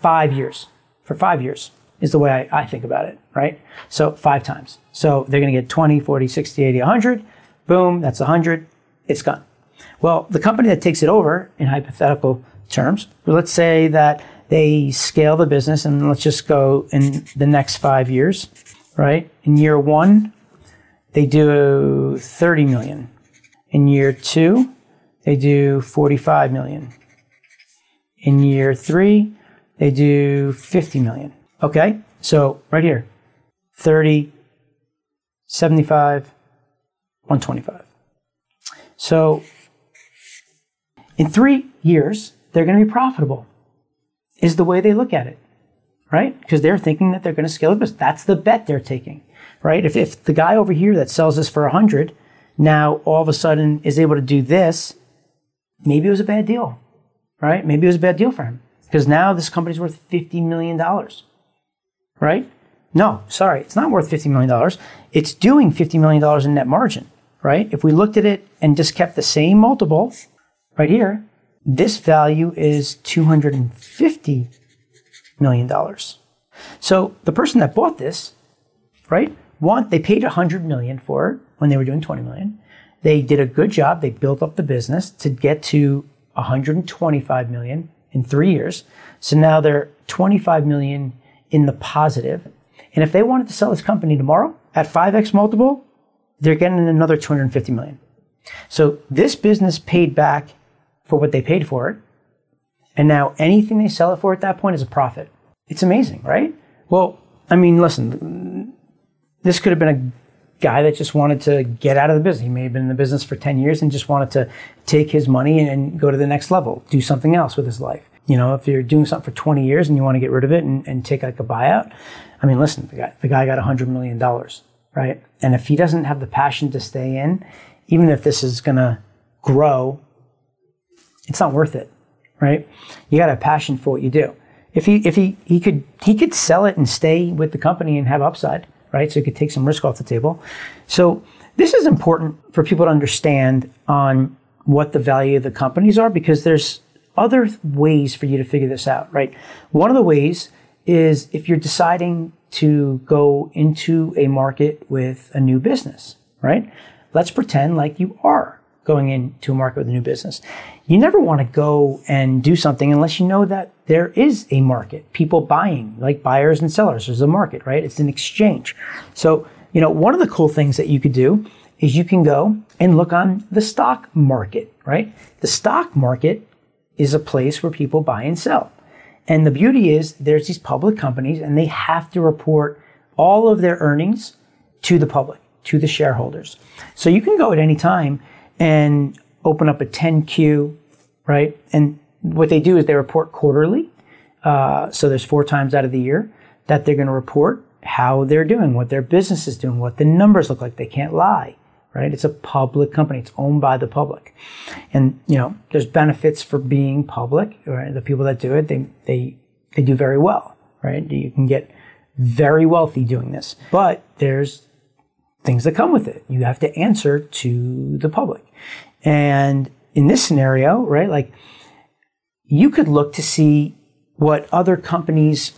five 0.00 0.32
years, 0.32 0.68
for 1.04 1.14
five 1.14 1.42
years 1.42 1.70
is 2.00 2.12
the 2.12 2.18
way 2.18 2.30
I, 2.30 2.60
I 2.60 2.64
think 2.66 2.84
about 2.84 3.06
it, 3.06 3.18
right? 3.34 3.60
So 3.88 4.12
five 4.12 4.42
times. 4.42 4.78
So 4.92 5.24
they're 5.28 5.40
going 5.40 5.52
to 5.52 5.60
get 5.60 5.68
20, 5.68 6.00
40, 6.00 6.28
60, 6.28 6.64
80, 6.64 6.78
100. 6.80 7.24
Boom, 7.66 8.00
that's 8.00 8.20
100. 8.20 8.66
It's 9.08 9.22
gone. 9.22 9.44
Well, 10.00 10.26
the 10.30 10.40
company 10.40 10.68
that 10.68 10.80
takes 10.80 11.02
it 11.02 11.08
over 11.08 11.50
in 11.58 11.66
hypothetical 11.66 12.42
terms, 12.68 13.08
let's 13.26 13.52
say 13.52 13.88
that 13.88 14.22
they 14.48 14.90
scale 14.90 15.36
the 15.36 15.46
business 15.46 15.84
and 15.84 16.08
let's 16.08 16.22
just 16.22 16.46
go 16.46 16.86
in 16.92 17.26
the 17.34 17.46
next 17.46 17.76
five 17.76 18.08
years, 18.10 18.48
right? 18.96 19.30
In 19.44 19.56
year 19.56 19.78
one, 19.78 20.32
they 21.12 21.26
do 21.26 22.18
30 22.18 22.64
million. 22.64 23.10
In 23.70 23.88
year 23.88 24.12
two, 24.12 24.72
they 25.24 25.36
do 25.36 25.80
45 25.80 26.52
million. 26.52 26.92
In 28.18 28.40
year 28.40 28.74
three, 28.74 29.32
they 29.78 29.90
do 29.90 30.52
50 30.52 31.00
million. 31.00 31.32
Okay, 31.62 32.00
so 32.20 32.60
right 32.70 32.84
here 32.84 33.06
30, 33.78 34.32
75, 35.46 36.30
125. 37.28 37.84
So 38.96 39.42
in 41.16 41.28
three 41.28 41.66
years, 41.82 42.32
they're 42.52 42.64
going 42.64 42.78
to 42.78 42.84
be 42.84 42.90
profitable, 42.90 43.46
is 44.38 44.56
the 44.56 44.64
way 44.64 44.80
they 44.80 44.94
look 44.94 45.12
at 45.12 45.26
it, 45.26 45.38
right? 46.10 46.38
Because 46.40 46.62
they're 46.62 46.78
thinking 46.78 47.12
that 47.12 47.22
they're 47.22 47.32
going 47.32 47.46
to 47.46 47.52
scale 47.52 47.70
the 47.70 47.76
business. 47.76 47.98
That's 47.98 48.24
the 48.24 48.36
bet 48.36 48.66
they're 48.66 48.80
taking, 48.80 49.22
right? 49.62 49.84
If, 49.84 49.96
if 49.96 50.22
the 50.24 50.32
guy 50.32 50.56
over 50.56 50.72
here 50.72 50.94
that 50.94 51.10
sells 51.10 51.36
this 51.36 51.48
for 51.48 51.62
100 51.64 52.14
now 52.58 53.02
all 53.04 53.20
of 53.20 53.28
a 53.28 53.32
sudden 53.32 53.80
is 53.82 53.98
able 53.98 54.14
to 54.14 54.22
do 54.22 54.42
this, 54.42 54.94
maybe 55.84 56.06
it 56.06 56.10
was 56.10 56.20
a 56.20 56.24
bad 56.24 56.46
deal, 56.46 56.78
right? 57.40 57.66
Maybe 57.66 57.86
it 57.86 57.88
was 57.88 57.96
a 57.96 58.00
bad 58.00 58.16
deal 58.16 58.30
for 58.30 58.44
him 58.44 58.60
because 58.84 59.06
now 59.06 59.32
this 59.32 59.48
company's 59.48 59.80
worth 59.80 60.08
$50 60.10 60.42
million, 60.42 60.80
right? 62.20 62.48
No, 62.94 63.22
sorry, 63.28 63.60
it's 63.60 63.76
not 63.76 63.90
worth 63.90 64.10
$50 64.10 64.30
million. 64.30 64.70
It's 65.12 65.34
doing 65.34 65.70
$50 65.70 66.00
million 66.00 66.44
in 66.44 66.54
net 66.54 66.66
margin, 66.66 67.10
right? 67.46 67.72
If 67.72 67.84
we 67.84 67.92
looked 67.92 68.16
at 68.16 68.24
it 68.24 68.44
and 68.60 68.76
just 68.76 68.96
kept 68.96 69.14
the 69.14 69.22
same 69.22 69.58
multiple 69.58 70.12
right 70.76 70.90
here, 70.90 71.24
this 71.64 71.96
value 71.98 72.52
is 72.56 72.96
$250 73.04 74.48
million. 75.38 75.96
So 76.80 77.14
the 77.22 77.30
person 77.30 77.60
that 77.60 77.72
bought 77.72 77.98
this, 77.98 78.32
right, 79.10 79.32
want 79.60 79.90
they 79.90 80.00
paid 80.00 80.24
100 80.24 80.64
million 80.64 80.98
for 80.98 81.30
it 81.30 81.40
when 81.58 81.70
they 81.70 81.76
were 81.76 81.84
doing 81.84 82.00
20 82.00 82.20
million. 82.22 82.58
They 83.02 83.22
did 83.22 83.38
a 83.38 83.46
good 83.46 83.70
job. 83.70 84.00
They 84.00 84.10
built 84.10 84.42
up 84.42 84.56
the 84.56 84.64
business 84.64 85.08
to 85.10 85.30
get 85.30 85.62
to 85.70 86.04
125 86.32 87.48
million 87.48 87.90
in 88.10 88.24
3 88.24 88.50
years. 88.50 88.82
So 89.20 89.36
now 89.36 89.60
they're 89.60 89.90
25 90.08 90.66
million 90.66 91.12
in 91.52 91.66
the 91.66 91.74
positive. 91.74 92.48
And 92.96 93.04
if 93.04 93.12
they 93.12 93.22
wanted 93.22 93.46
to 93.46 93.52
sell 93.52 93.70
this 93.70 93.82
company 93.82 94.16
tomorrow 94.16 94.56
at 94.74 94.88
5x 94.88 95.32
multiple, 95.32 95.84
they're 96.40 96.54
getting 96.54 96.88
another 96.88 97.16
250 97.16 97.72
million. 97.72 97.98
So 98.68 98.98
this 99.10 99.34
business 99.34 99.78
paid 99.78 100.14
back 100.14 100.50
for 101.04 101.18
what 101.18 101.32
they 101.32 101.42
paid 101.42 101.66
for 101.66 101.88
it. 101.88 101.96
And 102.96 103.08
now 103.08 103.34
anything 103.38 103.78
they 103.78 103.88
sell 103.88 104.12
it 104.12 104.18
for 104.18 104.32
at 104.32 104.40
that 104.40 104.58
point 104.58 104.74
is 104.74 104.82
a 104.82 104.86
profit. 104.86 105.30
It's 105.68 105.82
amazing, 105.82 106.22
right? 106.22 106.54
Well, 106.88 107.18
I 107.50 107.56
mean, 107.56 107.80
listen, 107.80 108.72
this 109.42 109.60
could 109.60 109.70
have 109.70 109.78
been 109.78 109.88
a 109.88 110.12
guy 110.60 110.82
that 110.82 110.96
just 110.96 111.14
wanted 111.14 111.40
to 111.42 111.64
get 111.64 111.96
out 111.96 112.10
of 112.10 112.16
the 112.16 112.22
business. 112.22 112.42
He 112.42 112.48
may 112.48 112.64
have 112.64 112.72
been 112.72 112.82
in 112.82 112.88
the 112.88 112.94
business 112.94 113.22
for 113.22 113.36
10 113.36 113.58
years 113.58 113.82
and 113.82 113.90
just 113.90 114.08
wanted 114.08 114.30
to 114.32 114.50
take 114.86 115.10
his 115.10 115.28
money 115.28 115.60
and 115.60 116.00
go 116.00 116.10
to 116.10 116.16
the 116.16 116.26
next 116.26 116.50
level, 116.50 116.82
do 116.90 117.00
something 117.00 117.34
else 117.34 117.56
with 117.56 117.66
his 117.66 117.80
life. 117.80 118.08
You 118.26 118.36
know, 118.36 118.54
if 118.54 118.66
you're 118.66 118.82
doing 118.82 119.06
something 119.06 119.24
for 119.24 119.36
20 119.36 119.64
years 119.64 119.88
and 119.88 119.96
you 119.96 120.02
want 120.02 120.16
to 120.16 120.20
get 120.20 120.30
rid 120.30 120.44
of 120.44 120.52
it 120.52 120.64
and, 120.64 120.86
and 120.88 121.04
take 121.04 121.22
like 121.22 121.38
a 121.38 121.44
buyout, 121.44 121.92
I 122.42 122.46
mean, 122.46 122.58
listen, 122.58 122.88
the 122.88 122.96
guy, 122.96 123.12
the 123.20 123.28
guy 123.28 123.46
got 123.46 123.58
$100 123.58 123.86
million, 123.86 124.18
right? 124.96 125.22
And 125.42 125.54
if 125.54 125.68
he 125.68 125.76
doesn't 125.76 126.04
have 126.04 126.18
the 126.18 126.26
passion 126.26 126.70
to 126.72 126.80
stay 126.80 127.18
in, 127.18 127.44
even 127.86 128.08
if 128.08 128.24
this 128.24 128.42
is 128.42 128.60
going 128.60 128.76
to 128.76 128.98
grow, 129.42 130.00
it's 131.28 131.38
not 131.38 131.52
worth 131.52 131.76
it, 131.76 131.92
right? 132.40 132.66
You 133.10 133.18
got 133.18 133.30
a 133.30 133.36
passion 133.36 133.76
for 133.76 133.90
what 133.90 134.02
you 134.02 134.10
do. 134.10 134.34
If 134.72 134.86
he, 134.86 134.96
if 135.06 135.14
he, 135.14 135.36
he 135.44 135.60
could, 135.60 135.84
he 136.02 136.14
could 136.14 136.34
sell 136.34 136.64
it 136.64 136.76
and 136.76 136.88
stay 136.88 137.30
with 137.30 137.52
the 137.52 137.58
company 137.58 137.98
and 137.98 138.08
have 138.08 138.22
upside, 138.22 138.66
right? 138.92 139.12
So 139.12 139.20
he 139.20 139.24
could 139.24 139.36
take 139.36 139.50
some 139.50 139.66
risk 139.66 139.84
off 139.84 139.98
the 139.98 140.04
table. 140.04 140.42
So 140.86 141.22
this 141.56 141.74
is 141.74 141.86
important 141.86 142.36
for 142.54 142.64
people 142.64 142.86
to 142.86 142.90
understand 142.90 143.72
on 143.86 144.36
what 144.64 144.92
the 144.92 144.98
value 144.98 145.36
of 145.36 145.42
the 145.42 145.50
companies 145.50 145.98
are 145.98 146.10
because 146.10 146.42
there's 146.42 146.80
other 147.16 147.48
ways 147.62 148.14
for 148.14 148.26
you 148.26 148.36
to 148.38 148.44
figure 148.44 148.68
this 148.68 148.86
out, 148.88 149.12
right? 149.12 149.32
One 149.70 149.90
of 149.90 149.96
the 149.96 150.02
ways 150.02 150.50
is 150.86 151.28
if 151.32 151.48
you're 151.48 151.58
deciding 151.58 152.32
to 152.52 153.00
go 153.04 153.50
into 153.54 154.14
a 154.16 154.28
market 154.28 154.84
with 154.88 155.30
a 155.34 155.40
new 155.40 155.58
business, 155.58 156.16
right? 156.40 156.72
Let's 157.12 157.30
pretend 157.30 157.76
like 157.76 158.00
you 158.00 158.18
are 158.22 158.60
going 158.84 159.08
into 159.10 159.52
a 159.52 159.54
market 159.54 159.80
with 159.80 159.88
a 159.88 159.92
new 159.92 160.00
business. 160.00 160.40
You 160.86 160.96
never 160.96 161.18
want 161.18 161.40
to 161.40 161.44
go 161.44 162.00
and 162.06 162.42
do 162.42 162.54
something 162.54 162.92
unless 162.92 163.18
you 163.18 163.26
know 163.26 163.44
that 163.44 163.72
there 163.86 164.08
is 164.08 164.46
a 164.50 164.60
market, 164.60 165.12
people 165.12 165.40
buying, 165.40 165.96
like 165.98 166.22
buyers 166.22 166.60
and 166.60 166.72
sellers. 166.72 167.06
There's 167.06 167.20
a 167.20 167.26
market, 167.26 167.66
right? 167.66 167.82
It's 167.82 167.98
an 167.98 168.08
exchange. 168.08 168.76
So, 169.12 169.46
you 169.72 169.80
know, 169.80 169.90
one 169.90 170.14
of 170.14 170.20
the 170.20 170.28
cool 170.28 170.48
things 170.48 170.76
that 170.76 170.86
you 170.86 171.00
could 171.00 171.12
do 171.12 171.44
is 171.80 171.96
you 171.96 172.04
can 172.04 172.22
go 172.22 172.56
and 172.80 172.96
look 172.96 173.12
on 173.12 173.44
the 173.50 173.60
stock 173.60 174.08
market, 174.14 174.72
right? 174.84 175.12
The 175.40 175.46
stock 175.48 175.94
market 175.96 176.46
is 176.96 177.12
a 177.12 177.18
place 177.18 177.62
where 177.62 177.72
people 177.72 178.00
buy 178.00 178.22
and 178.22 178.38
sell. 178.38 178.72
And 179.28 179.46
the 179.46 179.50
beauty 179.50 179.90
is 179.90 180.14
there's 180.14 180.46
these 180.46 180.58
public 180.58 180.96
companies 180.96 181.40
and 181.40 181.58
they 181.58 181.66
have 181.66 182.10
to 182.12 182.20
report 182.20 182.80
all 183.16 183.48
of 183.48 183.60
their 183.60 183.76
earnings 183.76 184.36
to 184.82 184.98
the 184.98 185.06
public, 185.06 185.40
to 185.64 185.78
the 185.78 185.86
shareholders. 185.86 186.58
So 186.94 187.10
you 187.10 187.20
can 187.20 187.36
go 187.36 187.52
at 187.52 187.58
any 187.58 187.76
time 187.76 188.20
and 188.58 189.18
open 189.44 189.68
up 189.68 189.80
a 189.80 189.86
10Q, 189.86 190.76
right? 191.26 191.56
And 191.72 191.98
what 192.20 192.48
they 192.48 192.60
do 192.60 192.76
is 192.76 192.86
they 192.86 192.94
report 192.94 193.32
quarterly. 193.32 193.90
Uh, 194.44 194.90
so 194.90 195.08
there's 195.08 195.24
four 195.24 195.44
times 195.44 195.74
out 195.74 195.84
of 195.84 195.92
the 195.92 196.00
year 196.00 196.30
that 196.66 196.84
they're 196.84 196.94
going 196.94 197.06
to 197.06 197.12
report 197.12 197.64
how 197.82 198.24
they're 198.24 198.44
doing, 198.44 198.74
what 198.74 198.90
their 198.90 199.02
business 199.02 199.46
is 199.46 199.56
doing, 199.56 199.78
what 199.78 199.96
the 199.96 200.04
numbers 200.04 200.50
look 200.50 200.60
like. 200.60 200.76
They 200.76 200.86
can't 200.86 201.14
lie 201.14 201.56
right? 201.96 202.12
It's 202.12 202.24
a 202.24 202.28
public 202.28 202.92
company. 202.92 203.20
It's 203.20 203.32
owned 203.38 203.62
by 203.62 203.78
the 203.78 203.86
public. 203.86 204.34
And, 204.92 205.18
you 205.26 205.38
know, 205.38 205.56
there's 205.72 205.86
benefits 205.86 206.42
for 206.42 206.58
being 206.58 207.04
public, 207.04 207.58
right? 207.64 207.92
The 207.92 208.02
people 208.02 208.24
that 208.26 208.38
do 208.38 208.54
it, 208.54 208.68
they, 208.68 208.86
they, 209.06 209.38
they 209.74 209.82
do 209.82 209.94
very 209.94 210.18
well, 210.18 210.56
right? 210.82 211.10
You 211.10 211.30
can 211.30 211.46
get 211.46 211.70
very 212.18 212.66
wealthy 212.66 213.02
doing 213.02 213.32
this, 213.32 213.56
but 213.70 214.02
there's 214.18 214.68
things 215.42 215.64
that 215.64 215.72
come 215.72 215.90
with 215.90 216.06
it. 216.06 216.22
You 216.28 216.44
have 216.44 216.58
to 216.58 216.76
answer 216.76 217.18
to 217.18 217.96
the 217.96 218.10
public. 218.10 218.44
And 219.02 219.70
in 219.94 220.06
this 220.06 220.22
scenario, 220.22 220.82
right, 220.82 221.08
like 221.08 221.32
you 222.44 222.68
could 222.68 222.88
look 222.88 223.14
to 223.14 223.22
see 223.22 223.74
what 224.16 224.48
other 224.52 224.76
companies 224.76 225.52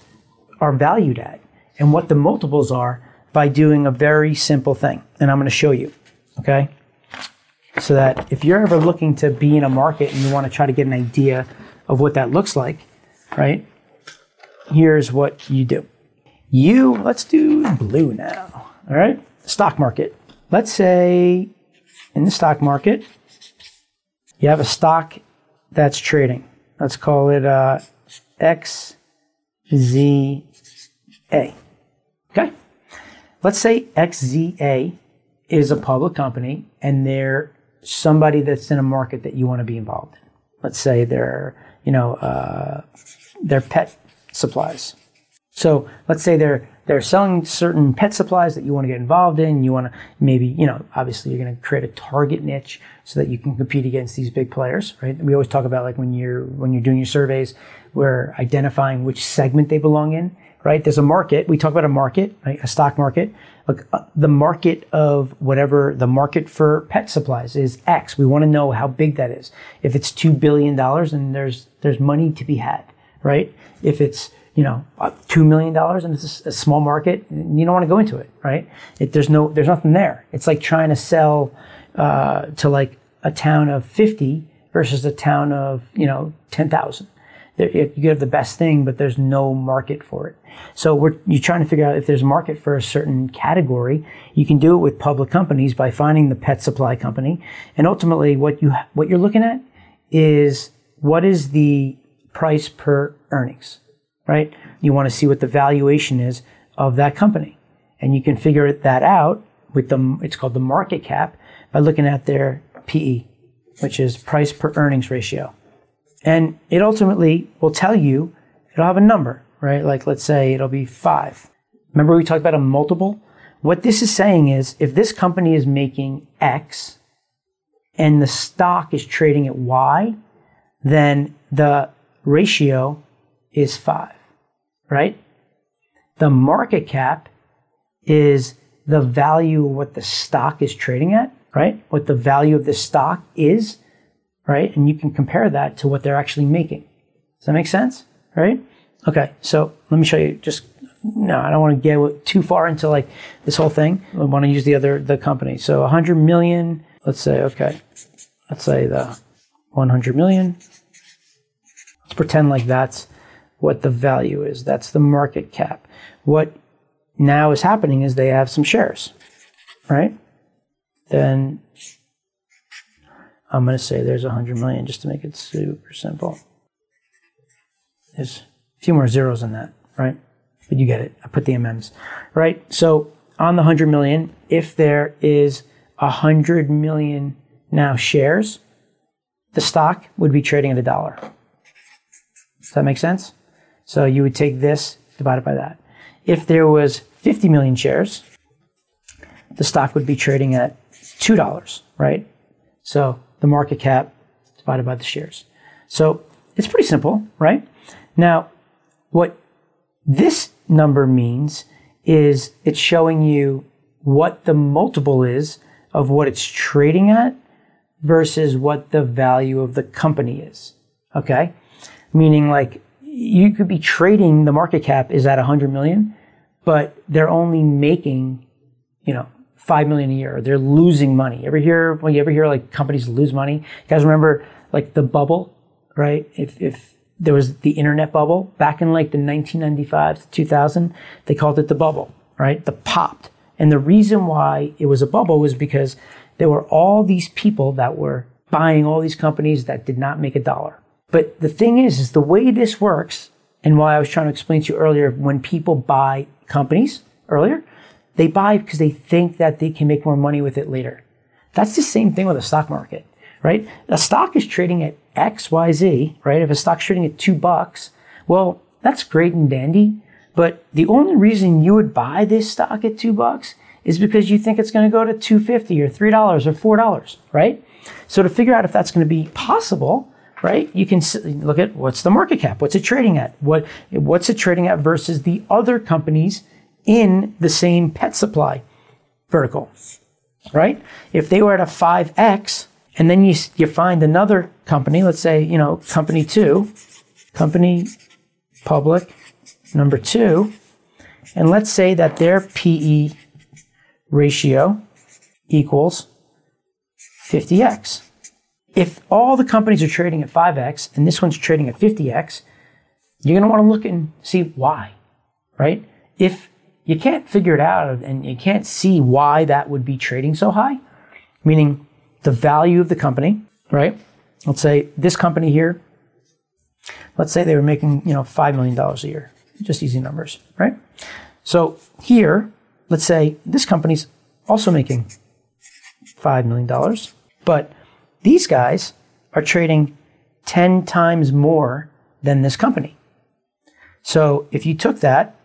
are 0.61 0.73
valued 0.73 1.19
at 1.19 1.41
and 1.81 1.93
what 1.93 2.09
the 2.09 2.15
multiples 2.15 2.71
are 2.71 3.05
by 3.33 3.49
doing 3.49 3.87
a 3.87 3.91
very 3.91 4.37
simple 4.37 4.75
thing. 4.75 5.03
And 5.19 5.31
I'm 5.31 5.39
going 5.39 5.47
to 5.47 5.51
show 5.51 5.73
you 5.73 5.93
okay? 6.41 6.69
So 7.79 7.95
that 7.95 8.33
if 8.33 8.45
you're 8.45 8.61
ever 8.61 8.77
looking 8.77 9.15
to 9.17 9.31
be 9.31 9.57
in 9.57 9.65
a 9.65 9.69
market 9.69 10.13
and 10.13 10.21
you 10.21 10.33
want 10.33 10.47
to 10.47 10.53
try 10.53 10.67
to 10.67 10.73
get 10.73 10.87
an 10.87 10.93
idea 10.93 11.47
of 11.87 12.01
what 12.01 12.15
that 12.15 12.31
looks 12.31 12.57
like, 12.57 12.81
right? 13.37 13.67
Here's 14.71 15.13
what 15.13 15.49
you 15.49 15.65
do. 15.65 15.87
You, 16.51 16.95
let's 16.95 17.25
do 17.25 17.69
blue 17.77 18.15
now, 18.15 18.71
all 18.89 18.97
right? 18.97 19.21
Stock 19.47 19.79
market. 19.79 20.15
Let's 20.51 20.73
say 20.73 21.49
in 22.15 22.25
the 22.25 22.31
stock 22.31 22.61
market, 22.63 23.05
you 24.41 24.49
have 24.49 24.61
a 24.61 24.65
stock 24.65 25.19
that's 25.73 25.99
trading. 25.99 26.49
Let's 26.81 26.97
call 26.97 27.31
it 27.31 27.45
uh, 27.45 27.81
XZA. 28.41 28.97
Okay? 31.33 32.53
Let's 33.43 33.59
say 33.59 33.85
XZA 33.97 34.97
is 35.49 35.71
a 35.71 35.77
public 35.77 36.15
company 36.15 36.67
and 36.83 37.07
they're 37.07 37.53
somebody 37.83 38.41
that's 38.41 38.71
in 38.71 38.79
a 38.79 38.83
market 38.83 39.23
that 39.23 39.35
you 39.35 39.47
want 39.47 39.61
to 39.61 39.65
be 39.65 39.77
involved 39.77 40.17
in. 40.17 40.29
Let's 40.63 40.79
say 40.79 41.05
they're, 41.05 41.55
you 41.85 41.93
know, 41.93 42.15
uh, 42.15 42.83
they're 43.43 43.61
pet 43.61 43.97
supplies. 44.33 44.95
So 45.51 45.89
let's 46.09 46.23
say 46.23 46.37
they're 46.37 46.69
they're 46.87 47.03
selling 47.03 47.45
certain 47.45 47.93
pet 47.93 48.15
supplies 48.15 48.55
that 48.55 48.65
you 48.65 48.73
want 48.73 48.85
to 48.85 48.89
get 48.89 48.97
involved 48.97 49.39
in. 49.39 49.63
You 49.63 49.75
want 49.75 49.93
to 49.93 49.99
maybe, 50.21 50.47
you 50.47 50.65
know, 50.65 50.83
obviously 50.97 51.31
you're 51.31 51.45
going 51.45 51.55
to 51.55 51.61
create 51.61 51.85
a 51.85 51.89
target 51.89 52.43
niche 52.43 52.81
so 53.05 53.21
that 53.21 53.29
you 53.29 53.37
can 53.37 53.57
compete 53.57 53.85
against 53.85 54.17
these 54.17 54.31
big 54.31 54.51
players, 54.51 54.95
right? 55.03 55.17
We 55.19 55.35
always 55.35 55.49
talk 55.49 55.67
about 55.67 55.85
like 55.85 55.99
when 55.99 56.15
you're 56.15 56.45
when 56.45 56.73
you're 56.73 56.83
doing 56.83 56.97
your 56.97 57.07
surveys, 57.07 57.55
we're 57.93 58.33
identifying 58.39 59.05
which 59.05 59.23
segment 59.23 59.69
they 59.69 59.79
belong 59.79 60.15
in, 60.15 60.35
right? 60.65 60.83
There's 60.83 60.97
a 60.97 61.03
market. 61.03 61.47
We 61.49 61.59
talk 61.59 61.73
about 61.73 61.85
a 61.85 61.89
market, 61.89 62.35
right? 62.47 62.59
a 62.63 62.67
stock 62.67 62.97
market 62.97 63.35
look, 63.69 63.87
uh, 63.93 64.05
the 64.17 64.29
market 64.29 64.89
of 64.93 65.41
whatever 65.41 65.95
the 65.95 66.07
market 66.07 66.49
for 66.49 66.83
pet 66.89 67.11
supplies 67.11 67.55
is 67.55 67.81
X. 67.87 68.19
We 68.19 68.27
want 68.27 68.43
to 68.43 68.47
know 68.47 68.73
how 68.73 68.89
big 68.89 69.17
that 69.17 69.31
is. 69.31 69.53
If 69.83 69.95
it's 69.95 70.11
two 70.11 70.33
billion 70.33 70.75
dollars, 70.75 71.13
and 71.13 71.35
there's 71.35 71.67
there's 71.83 72.01
money 72.01 72.33
to 72.33 72.45
be 72.45 72.57
had, 72.57 72.85
right? 73.23 73.55
If 73.83 74.01
it's 74.01 74.31
you 74.55 74.65
know 74.65 74.85
uh, 74.99 75.13
two 75.29 75.45
million 75.45 75.73
dollars 75.73 76.05
and 76.05 76.15
it's 76.15 76.45
a, 76.45 76.51
small 76.51 76.81
market, 76.81 77.25
you 77.31 77.65
don't 77.65 77.75
want 77.75 77.85
to 77.85 77.89
go 77.89 77.99
into 77.99 78.17
it, 78.17 78.31
right? 78.43 78.69
It, 78.99 79.13
there's 79.13 79.29
no 79.29 79.53
there's 79.53 79.69
nothing 79.69 79.93
there. 79.93 80.25
It's 80.33 80.47
like 80.47 80.61
trying 80.61 80.89
to 80.89 80.97
sell 80.97 81.53
uh, 81.95 82.47
to 82.47 82.69
like 82.69 82.97
a 83.23 83.31
town 83.31 83.69
of 83.69 83.85
fifty 83.85 84.45
versus 84.73 85.05
a 85.05 85.13
town 85.13 85.53
of 85.53 85.83
you 85.95 86.07
know 86.07 86.33
ten 86.51 86.71
thousand 86.71 87.07
you 87.59 88.09
have 88.09 88.21
the 88.21 88.27
best 88.27 88.59
thing, 88.59 88.85
but 88.85 88.99
there's 88.99 89.19
no 89.19 89.55
market 89.55 90.03
for 90.03 90.29
it. 90.29 90.37
So 90.75 91.19
you're 91.27 91.41
trying 91.41 91.63
to 91.63 91.69
figure 91.69 91.85
out 91.85 91.97
if 91.97 92.07
there's 92.07 92.23
a 92.23 92.27
market 92.27 92.59
for 92.59 92.77
a 92.77 92.83
certain 92.83 93.29
category. 93.31 94.07
You 94.35 94.47
can 94.47 94.59
do 94.59 94.75
it 94.75 94.79
with 94.79 94.99
public 94.99 95.31
companies 95.31 95.75
by 95.75 95.91
finding 95.91 96.29
the 96.29 96.35
pet 96.35 96.63
supply 96.63 96.97
company. 96.97 97.43
And 97.77 97.87
ultimately 97.87 98.37
what 98.37 98.63
you, 98.63 98.73
what 98.95 99.09
you're 99.09 99.19
looking 99.19 99.43
at 99.43 99.61
is 100.11 100.71
what 101.01 101.25
is 101.25 101.51
the 101.51 101.97
price 102.33 102.69
per 102.69 103.15
earnings, 103.31 103.81
right? 104.27 104.53
You 104.81 104.93
want 104.93 105.07
to 105.07 105.15
see 105.15 105.27
what 105.27 105.41
the 105.41 105.47
valuation 105.47 106.21
is 106.21 106.43
of 106.77 106.97
that 106.97 107.17
company. 107.17 107.59
And 108.01 108.15
you 108.15 108.23
can 108.23 108.37
figure 108.37 108.67
it 108.67 108.83
that 108.83 109.03
out 109.03 109.45
with 109.75 109.89
the, 109.89 110.19
it's 110.23 110.37
called 110.37 110.55
the 110.55 110.61
market 110.61 111.03
cap 111.03 111.37
by 111.73 111.81
looking 111.81 112.07
at 112.07 112.27
their 112.27 112.63
PE, 112.87 113.25
which 113.81 113.99
is 113.99 114.17
price 114.17 114.53
per 114.53 114.73
earnings 114.77 115.11
ratio. 115.11 115.53
And 116.25 116.59
it 116.71 116.83
ultimately 116.83 117.51
will 117.61 117.71
tell 117.71 117.95
you, 117.95 118.35
it'll 118.73 118.85
have 118.85 118.97
a 118.97 119.01
number, 119.01 119.43
right? 119.61 119.85
Like 119.85 120.07
let's 120.07 120.25
say 120.25 120.53
it'll 120.53 120.69
be 120.69 120.85
five. 120.85 121.51
Remember 121.93 122.17
we 122.17 122.25
talked 122.25 122.41
about 122.41 122.55
a 122.55 122.59
multiple? 122.59 123.21
What 123.61 123.83
this 123.83 124.03
is 124.03 124.15
saying 124.15 124.49
is 124.49 124.77
if 124.79 124.95
this 124.95 125.13
company 125.13 125.55
is 125.55 125.67
making 125.67 126.27
X 126.41 126.99
and 127.97 128.23
the 128.23 128.27
stock 128.27 128.95
is 128.95 129.05
trading 129.05 129.47
at 129.47 129.57
Y, 129.57 130.15
then 130.83 131.35
the 131.51 131.91
ratio 132.25 133.03
is 133.53 133.77
five, 133.77 134.15
right? 134.89 135.19
The 136.19 136.31
market 136.31 136.87
cap 136.87 137.29
is 138.05 138.55
the 138.87 139.01
value 139.01 139.67
of 139.67 139.73
what 139.73 139.95
the 139.95 140.03
stock 140.03 140.63
is 140.63 140.75
trading 140.75 141.13
at, 141.13 141.35
right? 141.55 141.85
What 141.89 142.07
the 142.07 142.15
value 142.15 142.57
of 142.57 142.65
the 142.65 142.75
stock 142.75 143.23
is, 143.35 143.79
right? 144.49 144.75
And 144.75 144.89
you 144.89 144.95
can 144.95 145.13
compare 145.13 145.49
that 145.49 145.77
to 145.79 145.89
what 145.89 146.03
they're 146.03 146.17
actually 146.17 146.47
making. 146.47 146.81
Does 147.39 147.47
that 147.47 147.53
make 147.53 147.69
sense? 147.69 148.05
Right? 148.35 148.61
Okay, 149.07 149.33
so 149.41 149.73
let 149.91 149.99
me 149.99 150.05
show 150.05 150.17
you 150.17 150.35
just 150.43 150.65
no, 151.05 151.39
I 151.39 151.51
don't 151.51 151.61
want 151.61 151.81
to 151.81 151.81
get 151.81 152.27
too 152.27 152.43
far 152.43 152.67
into 152.67 152.89
like 152.89 153.09
this 153.45 153.57
whole 153.57 153.71
thing. 153.71 154.05
I 154.15 154.25
want 154.25 154.45
to 154.45 154.49
use 154.51 154.65
the 154.65 154.75
other 154.75 154.99
the 154.99 155.17
company. 155.17 155.57
So 155.57 155.83
100 155.83 156.17
million, 156.17 156.85
let's 157.07 157.21
say 157.21 157.43
okay. 157.43 157.81
Let's 158.51 158.65
say 158.65 158.87
the 158.87 159.19
100 159.71 160.17
million. 160.17 160.57
Let's 162.03 162.15
pretend 162.17 162.51
like 162.51 162.67
that's 162.67 163.07
what 163.59 163.83
the 163.83 163.91
value 163.91 164.43
is. 164.43 164.65
That's 164.65 164.91
the 164.91 164.99
market 164.99 165.53
cap. 165.53 165.87
What 166.25 166.53
now 167.17 167.53
is 167.53 167.63
happening 167.63 168.03
is 168.03 168.15
they 168.15 168.29
have 168.29 168.51
some 168.51 168.65
shares, 168.65 169.13
right? 169.89 170.17
Then 171.09 171.61
I'm 173.51 173.65
going 173.65 173.77
to 173.77 173.83
say 173.83 174.03
there's 174.03 174.25
100 174.25 174.59
million 174.59 174.87
just 174.87 175.03
to 175.03 175.09
make 175.09 175.25
it 175.25 175.37
super 175.37 175.93
simple. 175.93 176.39
There's 178.17 178.43
a 178.81 178.85
few 178.85 178.95
more 178.95 179.09
zeros 179.09 179.43
in 179.43 179.53
that, 179.53 179.73
right? 179.97 180.17
But 180.69 180.79
you 180.79 180.87
get 180.87 181.01
it. 181.01 181.15
I 181.25 181.29
put 181.29 181.45
the 181.45 181.53
MMs, 181.53 181.93
right? 182.35 182.63
So 182.73 183.13
on 183.39 183.57
the 183.57 183.63
100 183.63 183.87
million, 183.89 184.35
if 184.49 184.77
there 184.77 185.15
is 185.21 185.63
100 185.99 186.69
million 186.71 187.37
now 187.71 187.97
shares, 187.97 188.59
the 189.55 189.61
stock 189.61 190.07
would 190.17 190.33
be 190.33 190.43
trading 190.43 190.71
at 190.71 190.79
a 190.79 190.83
dollar. 190.83 191.19
Does 192.61 192.73
that 192.73 192.85
make 192.85 192.99
sense? 192.99 193.33
So 193.85 194.05
you 194.05 194.23
would 194.23 194.35
take 194.35 194.61
this 194.61 194.99
divided 195.17 195.45
by 195.45 195.55
that. 195.55 195.81
If 196.27 196.47
there 196.47 196.67
was 196.67 196.99
50 196.99 197.49
million 197.49 197.75
shares, 197.75 198.23
the 199.51 199.65
stock 199.65 199.95
would 199.95 200.07
be 200.07 200.17
trading 200.17 200.55
at 200.55 200.77
$2, 200.93 201.83
right? 201.97 202.27
So 202.83 203.19
the 203.41 203.47
market 203.47 203.79
cap 203.79 204.15
divided 204.57 204.85
by 204.85 204.95
the 204.95 205.05
shares. 205.05 205.45
So 205.87 206.23
it's 206.57 206.67
pretty 206.67 206.87
simple, 206.87 207.27
right? 207.39 207.67
Now, 208.17 208.51
what 209.11 209.37
this 210.07 210.51
number 210.69 211.07
means 211.07 211.65
is 212.05 212.53
it's 212.65 212.79
showing 212.79 213.23
you 213.23 213.65
what 214.03 214.45
the 214.45 214.55
multiple 214.55 215.23
is 215.23 215.59
of 215.93 216.11
what 216.11 216.29
it's 216.29 216.45
trading 216.45 217.11
at 217.11 217.35
versus 218.03 218.57
what 218.57 218.91
the 218.91 219.03
value 219.03 219.61
of 219.61 219.75
the 219.75 219.83
company 219.83 220.41
is. 220.41 220.75
Okay? 221.15 221.53
Meaning 222.13 222.49
like 222.49 222.81
you 223.03 223.53
could 223.53 223.69
be 223.69 223.79
trading 223.79 224.45
the 224.45 224.53
market 224.53 224.83
cap 224.83 225.11
is 225.11 225.27
at 225.27 225.37
100 225.37 225.73
million, 225.73 226.15
but 226.65 226.97
they're 227.09 227.29
only 227.29 227.63
making, 227.63 228.47
you 229.03 229.15
know, 229.15 229.27
5 229.59 229.89
million 229.89 230.11
a 230.11 230.15
year. 230.15 230.41
They're 230.41 230.59
losing 230.59 231.17
money. 231.17 231.47
Ever 231.47 231.59
hear 231.59 231.95
when 231.95 232.15
you 232.15 232.21
ever 232.21 232.31
hear 232.31 232.47
like 232.47 232.71
companies 232.71 233.09
lose 233.09 233.33
money? 233.33 233.57
You 233.57 233.89
guys 233.89 234.05
remember 234.05 234.47
like 234.73 234.95
the 234.95 235.03
bubble, 235.03 235.55
right? 235.97 236.29
If 236.35 236.61
if 236.61 236.95
there 237.21 237.35
was 237.35 237.59
the 237.59 237.73
internet 237.73 238.13
bubble 238.13 238.53
back 238.59 238.81
in 238.81 238.93
like 238.93 239.11
the 239.11 239.19
1995 239.19 240.23
to 240.23 240.29
2000, 240.31 240.95
they 241.27 241.35
called 241.35 241.59
it 241.59 241.69
the 241.69 241.75
bubble, 241.75 242.15
right? 242.39 242.65
The 242.65 242.73
popped. 242.73 243.31
And 243.59 243.73
the 243.73 243.79
reason 243.79 244.27
why 244.27 244.73
it 244.79 244.87
was 244.87 245.03
a 245.03 245.07
bubble 245.07 245.41
was 245.41 245.55
because 245.55 245.97
there 246.39 246.49
were 246.49 246.63
all 246.67 247.03
these 247.03 247.29
people 247.31 247.73
that 247.73 247.99
were 247.99 248.27
buying 248.51 248.87
all 248.87 249.01
these 249.01 249.17
companies 249.17 249.65
that 249.65 249.85
did 249.85 249.99
not 249.99 250.21
make 250.21 250.37
a 250.37 250.41
dollar. 250.41 250.79
But 251.11 251.41
the 251.41 251.49
thing 251.49 251.79
is, 251.79 251.99
is 251.99 252.13
the 252.13 252.21
way 252.21 252.51
this 252.51 252.81
works, 252.81 253.31
and 253.65 253.77
why 253.77 253.97
I 253.97 253.99
was 253.99 254.09
trying 254.09 254.27
to 254.27 254.31
explain 254.31 254.63
to 254.63 254.73
you 254.73 254.79
earlier, 254.79 255.11
when 255.11 255.41
people 255.41 255.75
buy 255.75 256.27
companies 256.47 257.03
earlier, 257.29 257.65
they 258.19 258.27
buy 258.27 258.59
because 258.59 258.81
they 258.81 258.91
think 258.91 259.37
that 259.37 259.61
they 259.61 259.71
can 259.71 259.87
make 259.87 260.05
more 260.05 260.17
money 260.17 260.43
with 260.43 260.59
it 260.59 260.69
later. 260.69 261.05
That's 261.55 261.77
the 261.77 261.83
same 261.83 262.13
thing 262.13 262.27
with 262.27 262.37
the 262.37 262.43
stock 262.43 262.69
market, 262.69 263.07
right? 263.45 263.67
A 263.89 263.97
stock 263.97 264.35
is 264.35 264.45
trading 264.45 264.83
at 264.83 264.97
X, 265.15 265.53
Y, 265.53 265.71
Z, 265.71 266.17
right? 266.25 266.43
If 266.43 266.51
a 266.51 266.57
stock's 266.57 266.85
trading 266.85 267.05
at 267.05 267.17
two 267.17 267.35
bucks, 267.35 267.91
well, 268.27 268.61
that's 268.83 269.05
great 269.05 269.35
and 269.35 269.49
dandy. 269.49 270.03
But 270.35 270.65
the 270.73 270.87
only 270.87 271.15
reason 271.15 271.63
you 271.63 271.75
would 271.75 271.95
buy 271.95 272.25
this 272.25 272.51
stock 272.51 272.85
at 272.85 272.99
two 272.99 273.13
bucks 273.13 273.55
is 273.85 274.01
because 274.01 274.31
you 274.31 274.39
think 274.39 274.59
it's 274.59 274.73
going 274.73 274.91
to 274.91 274.93
go 274.93 275.05
to 275.05 275.15
250 275.15 275.81
or 275.81 275.89
$3 275.89 276.47
or 276.47 276.77
$4, 276.77 277.17
right? 277.31 277.65
So 278.09 278.25
to 278.25 278.29
figure 278.29 278.53
out 278.53 278.65
if 278.65 278.73
that's 278.73 278.91
going 278.91 279.07
to 279.07 279.09
be 279.09 279.31
possible, 279.33 280.13
right? 280.43 280.75
You 280.75 280.87
can 280.87 281.01
look 281.41 281.61
at 281.61 281.77
what's 281.77 282.03
the 282.03 282.11
market 282.11 282.41
cap, 282.41 282.61
what's 282.61 282.75
it 282.75 282.83
trading 282.83 283.17
at, 283.17 283.41
what 283.41 283.65
what's 283.91 284.29
it 284.29 284.35
trading 284.35 284.67
at 284.67 284.81
versus 284.81 285.23
the 285.23 285.43
other 285.49 285.79
companies 285.79 286.43
in 286.89 287.37
the 287.39 287.51
same 287.51 287.91
pet 287.91 288.17
supply 288.17 288.63
vertical, 289.29 289.71
right? 290.55 290.83
If 291.13 291.29
they 291.29 291.43
were 291.43 291.53
at 291.53 291.61
a 291.61 291.65
5x 291.65 292.67
and 292.97 293.11
then 293.11 293.25
you 293.25 293.35
you 293.57 293.67
find 293.67 294.03
another 294.03 294.51
company, 294.65 295.03
let's 295.03 295.21
say, 295.21 295.43
you 295.43 295.59
know, 295.59 295.77
company 295.89 296.25
2, 296.25 296.73
company 297.35 297.87
public 298.65 299.15
number 299.75 299.99
2, 299.99 300.51
and 301.35 301.51
let's 301.51 301.71
say 301.71 301.93
that 301.93 302.17
their 302.17 302.41
PE 302.41 303.11
ratio 304.11 304.81
equals 305.49 306.07
50x. 307.29 308.03
If 308.75 309.01
all 309.11 309.37
the 309.37 309.45
companies 309.45 309.83
are 309.83 309.89
trading 309.89 310.23
at 310.23 310.31
5x 310.31 310.97
and 310.97 311.07
this 311.07 311.21
one's 311.21 311.37
trading 311.37 311.69
at 311.69 311.79
50x, 311.79 312.43
you're 313.23 313.39
going 313.39 313.43
to 313.43 313.49
want 313.49 313.63
to 313.63 313.69
look 313.69 313.85
and 313.85 314.13
see 314.23 314.55
why, 314.57 314.93
right? 315.59 315.85
If 316.19 316.49
you 316.89 316.99
can't 316.99 317.29
figure 317.29 317.53
it 317.53 317.61
out 317.61 318.03
and 318.03 318.25
you 318.25 318.35
can't 318.35 318.65
see 318.65 318.99
why 318.99 319.45
that 319.45 319.69
would 319.69 319.85
be 319.85 319.99
trading 319.99 320.35
so 320.35 320.51
high, 320.51 320.79
meaning 321.45 321.87
the 322.23 322.31
value 322.31 322.81
of 322.81 322.89
the 322.89 322.97
company, 322.97 323.43
right? 323.71 324.01
Let's 324.47 324.63
say 324.63 324.89
this 324.97 325.15
company 325.15 325.53
here, 325.53 325.83
let's 327.19 327.31
say 327.31 327.45
they 327.45 327.55
were 327.55 327.61
making, 327.61 328.03
you 328.07 328.15
know, 328.15 328.23
$5 328.23 328.55
million 328.55 328.79
a 328.79 328.95
year, 329.07 329.31
just 329.61 329.83
easy 329.83 330.01
numbers, 330.01 330.39
right? 330.57 330.79
So 331.45 331.79
here, 332.03 332.51
let's 332.89 333.05
say 333.05 333.37
this 333.45 333.67
company's 333.67 334.07
also 334.49 334.71
making 334.71 335.13
$5 336.19 336.47
million, 336.47 336.97
but 337.45 337.71
these 338.23 338.47
guys 338.47 338.95
are 339.35 339.43
trading 339.43 339.95
10 340.47 340.87
times 340.87 341.33
more 341.33 341.91
than 342.23 342.41
this 342.41 342.57
company. 342.57 342.97
So 344.01 344.49
if 344.51 344.65
you 344.65 344.75
took 344.75 345.01
that, 345.01 345.38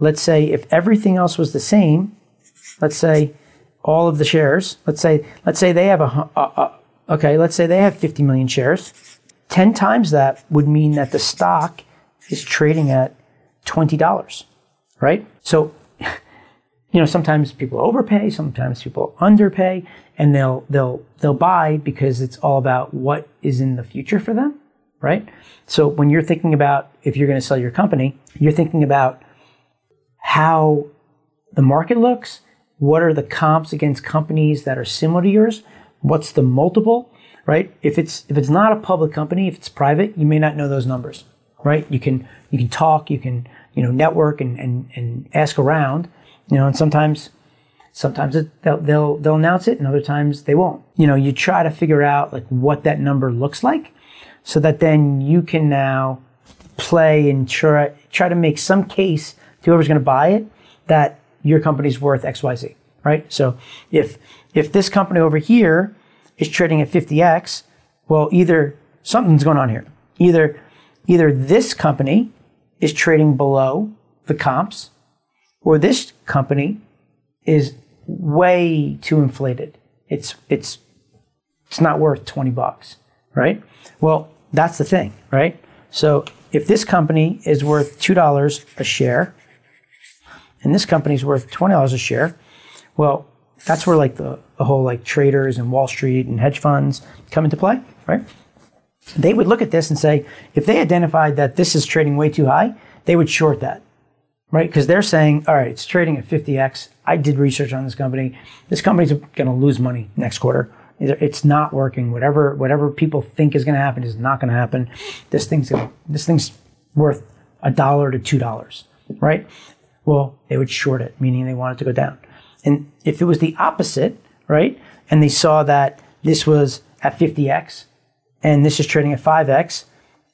let's 0.00 0.20
say 0.20 0.44
if 0.44 0.66
everything 0.72 1.16
else 1.16 1.38
was 1.38 1.52
the 1.52 1.60
same, 1.60 2.16
let's 2.80 2.96
say 2.96 3.32
all 3.82 4.08
of 4.08 4.18
the 4.18 4.24
shares, 4.24 4.78
let's 4.86 5.00
say 5.00 5.24
let's 5.46 5.58
say 5.58 5.72
they 5.72 5.86
have 5.86 6.00
a, 6.00 6.28
a, 6.36 6.40
a 6.40 6.78
okay, 7.10 7.38
let's 7.38 7.54
say 7.54 7.66
they 7.66 7.78
have 7.78 7.96
50 7.96 8.22
million 8.22 8.48
shares. 8.48 8.92
10 9.50 9.74
times 9.74 10.10
that 10.10 10.44
would 10.50 10.68
mean 10.68 10.92
that 10.92 11.12
the 11.12 11.18
stock 11.18 11.82
is 12.28 12.42
trading 12.44 12.90
at 12.90 13.14
$20, 13.66 14.44
right? 15.00 15.26
So 15.42 15.72
you 16.92 16.98
know, 16.98 17.06
sometimes 17.06 17.52
people 17.52 17.80
overpay, 17.80 18.30
sometimes 18.30 18.82
people 18.82 19.14
underpay, 19.20 19.86
and 20.18 20.34
they'll 20.34 20.64
they'll 20.68 21.02
they'll 21.18 21.34
buy 21.34 21.76
because 21.76 22.20
it's 22.20 22.36
all 22.38 22.58
about 22.58 22.92
what 22.92 23.28
is 23.42 23.60
in 23.60 23.76
the 23.76 23.84
future 23.84 24.18
for 24.18 24.34
them, 24.34 24.58
right? 25.00 25.28
So 25.66 25.86
when 25.86 26.10
you're 26.10 26.22
thinking 26.22 26.52
about 26.52 26.90
if 27.02 27.16
you're 27.16 27.28
going 27.28 27.40
to 27.40 27.46
sell 27.46 27.56
your 27.56 27.70
company, 27.70 28.18
you're 28.38 28.52
thinking 28.52 28.82
about 28.82 29.22
how 30.36 30.86
the 31.52 31.62
market 31.62 31.96
looks, 31.96 32.40
what 32.78 33.02
are 33.02 33.14
the 33.14 33.22
comps 33.22 33.72
against 33.72 34.04
companies 34.04 34.64
that 34.64 34.78
are 34.78 34.84
similar 34.84 35.22
to 35.22 35.28
yours, 35.28 35.62
what's 36.00 36.32
the 36.32 36.42
multiple, 36.42 37.12
right? 37.46 37.72
If 37.82 37.98
it's 37.98 38.24
if 38.28 38.36
it's 38.38 38.48
not 38.48 38.72
a 38.72 38.76
public 38.76 39.12
company, 39.12 39.48
if 39.48 39.56
it's 39.56 39.68
private, 39.68 40.16
you 40.16 40.26
may 40.26 40.38
not 40.38 40.56
know 40.56 40.68
those 40.68 40.86
numbers, 40.86 41.24
right? 41.64 41.86
You 41.90 42.00
can 42.00 42.26
you 42.50 42.58
can 42.58 42.68
talk, 42.68 43.10
you 43.10 43.18
can 43.18 43.46
you 43.74 43.82
know 43.82 43.90
network 43.90 44.40
and 44.40 44.58
and, 44.58 44.90
and 44.94 45.28
ask 45.34 45.58
around 45.58 46.08
you 46.50 46.56
know, 46.56 46.66
and 46.66 46.76
sometimes, 46.76 47.30
sometimes 47.92 48.34
it, 48.34 48.62
they'll, 48.62 48.78
they'll, 48.78 49.16
they'll 49.18 49.36
announce 49.36 49.68
it 49.68 49.78
and 49.78 49.86
other 49.86 50.00
times 50.00 50.42
they 50.42 50.54
won't. 50.54 50.82
You 50.96 51.06
know, 51.06 51.14
you 51.14 51.32
try 51.32 51.62
to 51.62 51.70
figure 51.70 52.02
out 52.02 52.32
like 52.32 52.46
what 52.48 52.82
that 52.82 53.00
number 53.00 53.32
looks 53.32 53.62
like 53.62 53.92
so 54.42 54.58
that 54.60 54.80
then 54.80 55.20
you 55.20 55.42
can 55.42 55.68
now 55.68 56.20
play 56.76 57.30
and 57.30 57.48
try, 57.48 57.92
try 58.10 58.28
to 58.28 58.34
make 58.34 58.58
some 58.58 58.84
case 58.84 59.36
to 59.62 59.70
whoever's 59.70 59.88
going 59.88 60.00
to 60.00 60.04
buy 60.04 60.28
it 60.28 60.46
that 60.86 61.20
your 61.42 61.60
company's 61.60 62.00
worth 62.00 62.22
XYZ, 62.22 62.74
right? 63.04 63.30
So 63.32 63.56
if, 63.90 64.18
if 64.54 64.72
this 64.72 64.88
company 64.88 65.20
over 65.20 65.38
here 65.38 65.94
is 66.38 66.48
trading 66.48 66.80
at 66.80 66.90
50x, 66.90 67.62
well, 68.08 68.28
either 68.32 68.76
something's 69.02 69.44
going 69.44 69.58
on 69.58 69.68
here. 69.68 69.86
Either, 70.18 70.60
either 71.06 71.32
this 71.32 71.74
company 71.74 72.30
is 72.80 72.92
trading 72.92 73.36
below 73.36 73.92
the 74.26 74.34
comps 74.34 74.90
or 75.62 75.78
this 75.78 76.12
company 76.26 76.80
is 77.44 77.74
way 78.06 78.98
too 79.00 79.20
inflated. 79.20 79.78
It's 80.08 80.34
it's 80.48 80.78
it's 81.68 81.80
not 81.80 82.00
worth 82.00 82.24
20 82.24 82.50
bucks, 82.50 82.96
right? 83.34 83.62
Well, 84.00 84.32
that's 84.52 84.78
the 84.78 84.84
thing, 84.84 85.12
right? 85.30 85.62
So 85.90 86.24
if 86.50 86.66
this 86.66 86.84
company 86.84 87.40
is 87.44 87.62
worth 87.62 88.00
$2 88.00 88.64
a 88.76 88.84
share, 88.84 89.34
and 90.62 90.74
this 90.74 90.84
company's 90.84 91.24
worth 91.24 91.50
$20 91.50 91.92
a 91.92 91.98
share. 91.98 92.36
Well, 92.96 93.26
that's 93.66 93.86
where 93.86 93.96
like 93.96 94.16
the, 94.16 94.38
the 94.56 94.64
whole 94.64 94.82
like 94.82 95.04
traders 95.04 95.58
and 95.58 95.70
Wall 95.70 95.88
Street 95.88 96.26
and 96.26 96.40
hedge 96.40 96.58
funds 96.58 97.02
come 97.30 97.44
into 97.44 97.56
play, 97.56 97.80
right? 98.06 98.22
They 99.16 99.34
would 99.34 99.46
look 99.46 99.62
at 99.62 99.70
this 99.70 99.90
and 99.90 99.98
say, 99.98 100.26
if 100.54 100.66
they 100.66 100.80
identified 100.80 101.36
that 101.36 101.56
this 101.56 101.74
is 101.74 101.86
trading 101.86 102.16
way 102.16 102.28
too 102.28 102.46
high, 102.46 102.74
they 103.06 103.16
would 103.16 103.30
short 103.30 103.60
that, 103.60 103.82
right? 104.50 104.68
Because 104.68 104.86
they're 104.86 105.02
saying, 105.02 105.44
all 105.48 105.54
right, 105.54 105.68
it's 105.68 105.86
trading 105.86 106.16
at 106.16 106.28
50x. 106.28 106.88
I 107.06 107.16
did 107.16 107.38
research 107.38 107.72
on 107.72 107.84
this 107.84 107.94
company. 107.94 108.38
This 108.68 108.80
company's 108.80 109.12
going 109.12 109.46
to 109.46 109.52
lose 109.52 109.78
money 109.78 110.10
next 110.16 110.38
quarter. 110.38 110.72
It's 111.00 111.44
not 111.46 111.72
working. 111.72 112.12
Whatever 112.12 112.54
whatever 112.54 112.90
people 112.90 113.22
think 113.22 113.54
is 113.54 113.64
going 113.64 113.74
to 113.74 113.80
happen 113.80 114.04
is 114.04 114.16
not 114.16 114.38
going 114.38 114.50
to 114.50 114.54
happen. 114.54 114.90
This 115.30 115.46
thing's 115.46 115.70
gonna, 115.70 115.90
this 116.06 116.26
thing's 116.26 116.52
worth 116.94 117.22
a 117.62 117.70
dollar 117.70 118.10
to 118.10 118.18
two 118.18 118.38
dollars, 118.38 118.84
right? 119.18 119.46
Well, 120.04 120.38
they 120.48 120.56
would 120.56 120.70
short 120.70 121.02
it, 121.02 121.20
meaning 121.20 121.44
they 121.44 121.54
want 121.54 121.76
it 121.76 121.78
to 121.78 121.84
go 121.84 121.92
down. 121.92 122.18
And 122.64 122.90
if 123.04 123.20
it 123.20 123.26
was 123.26 123.38
the 123.38 123.56
opposite, 123.58 124.18
right, 124.48 124.78
and 125.10 125.22
they 125.22 125.28
saw 125.28 125.62
that 125.64 126.00
this 126.22 126.46
was 126.46 126.82
at 127.02 127.18
50x 127.18 127.84
and 128.42 128.64
this 128.64 128.80
is 128.80 128.86
trading 128.86 129.12
at 129.12 129.20
5x, 129.20 129.84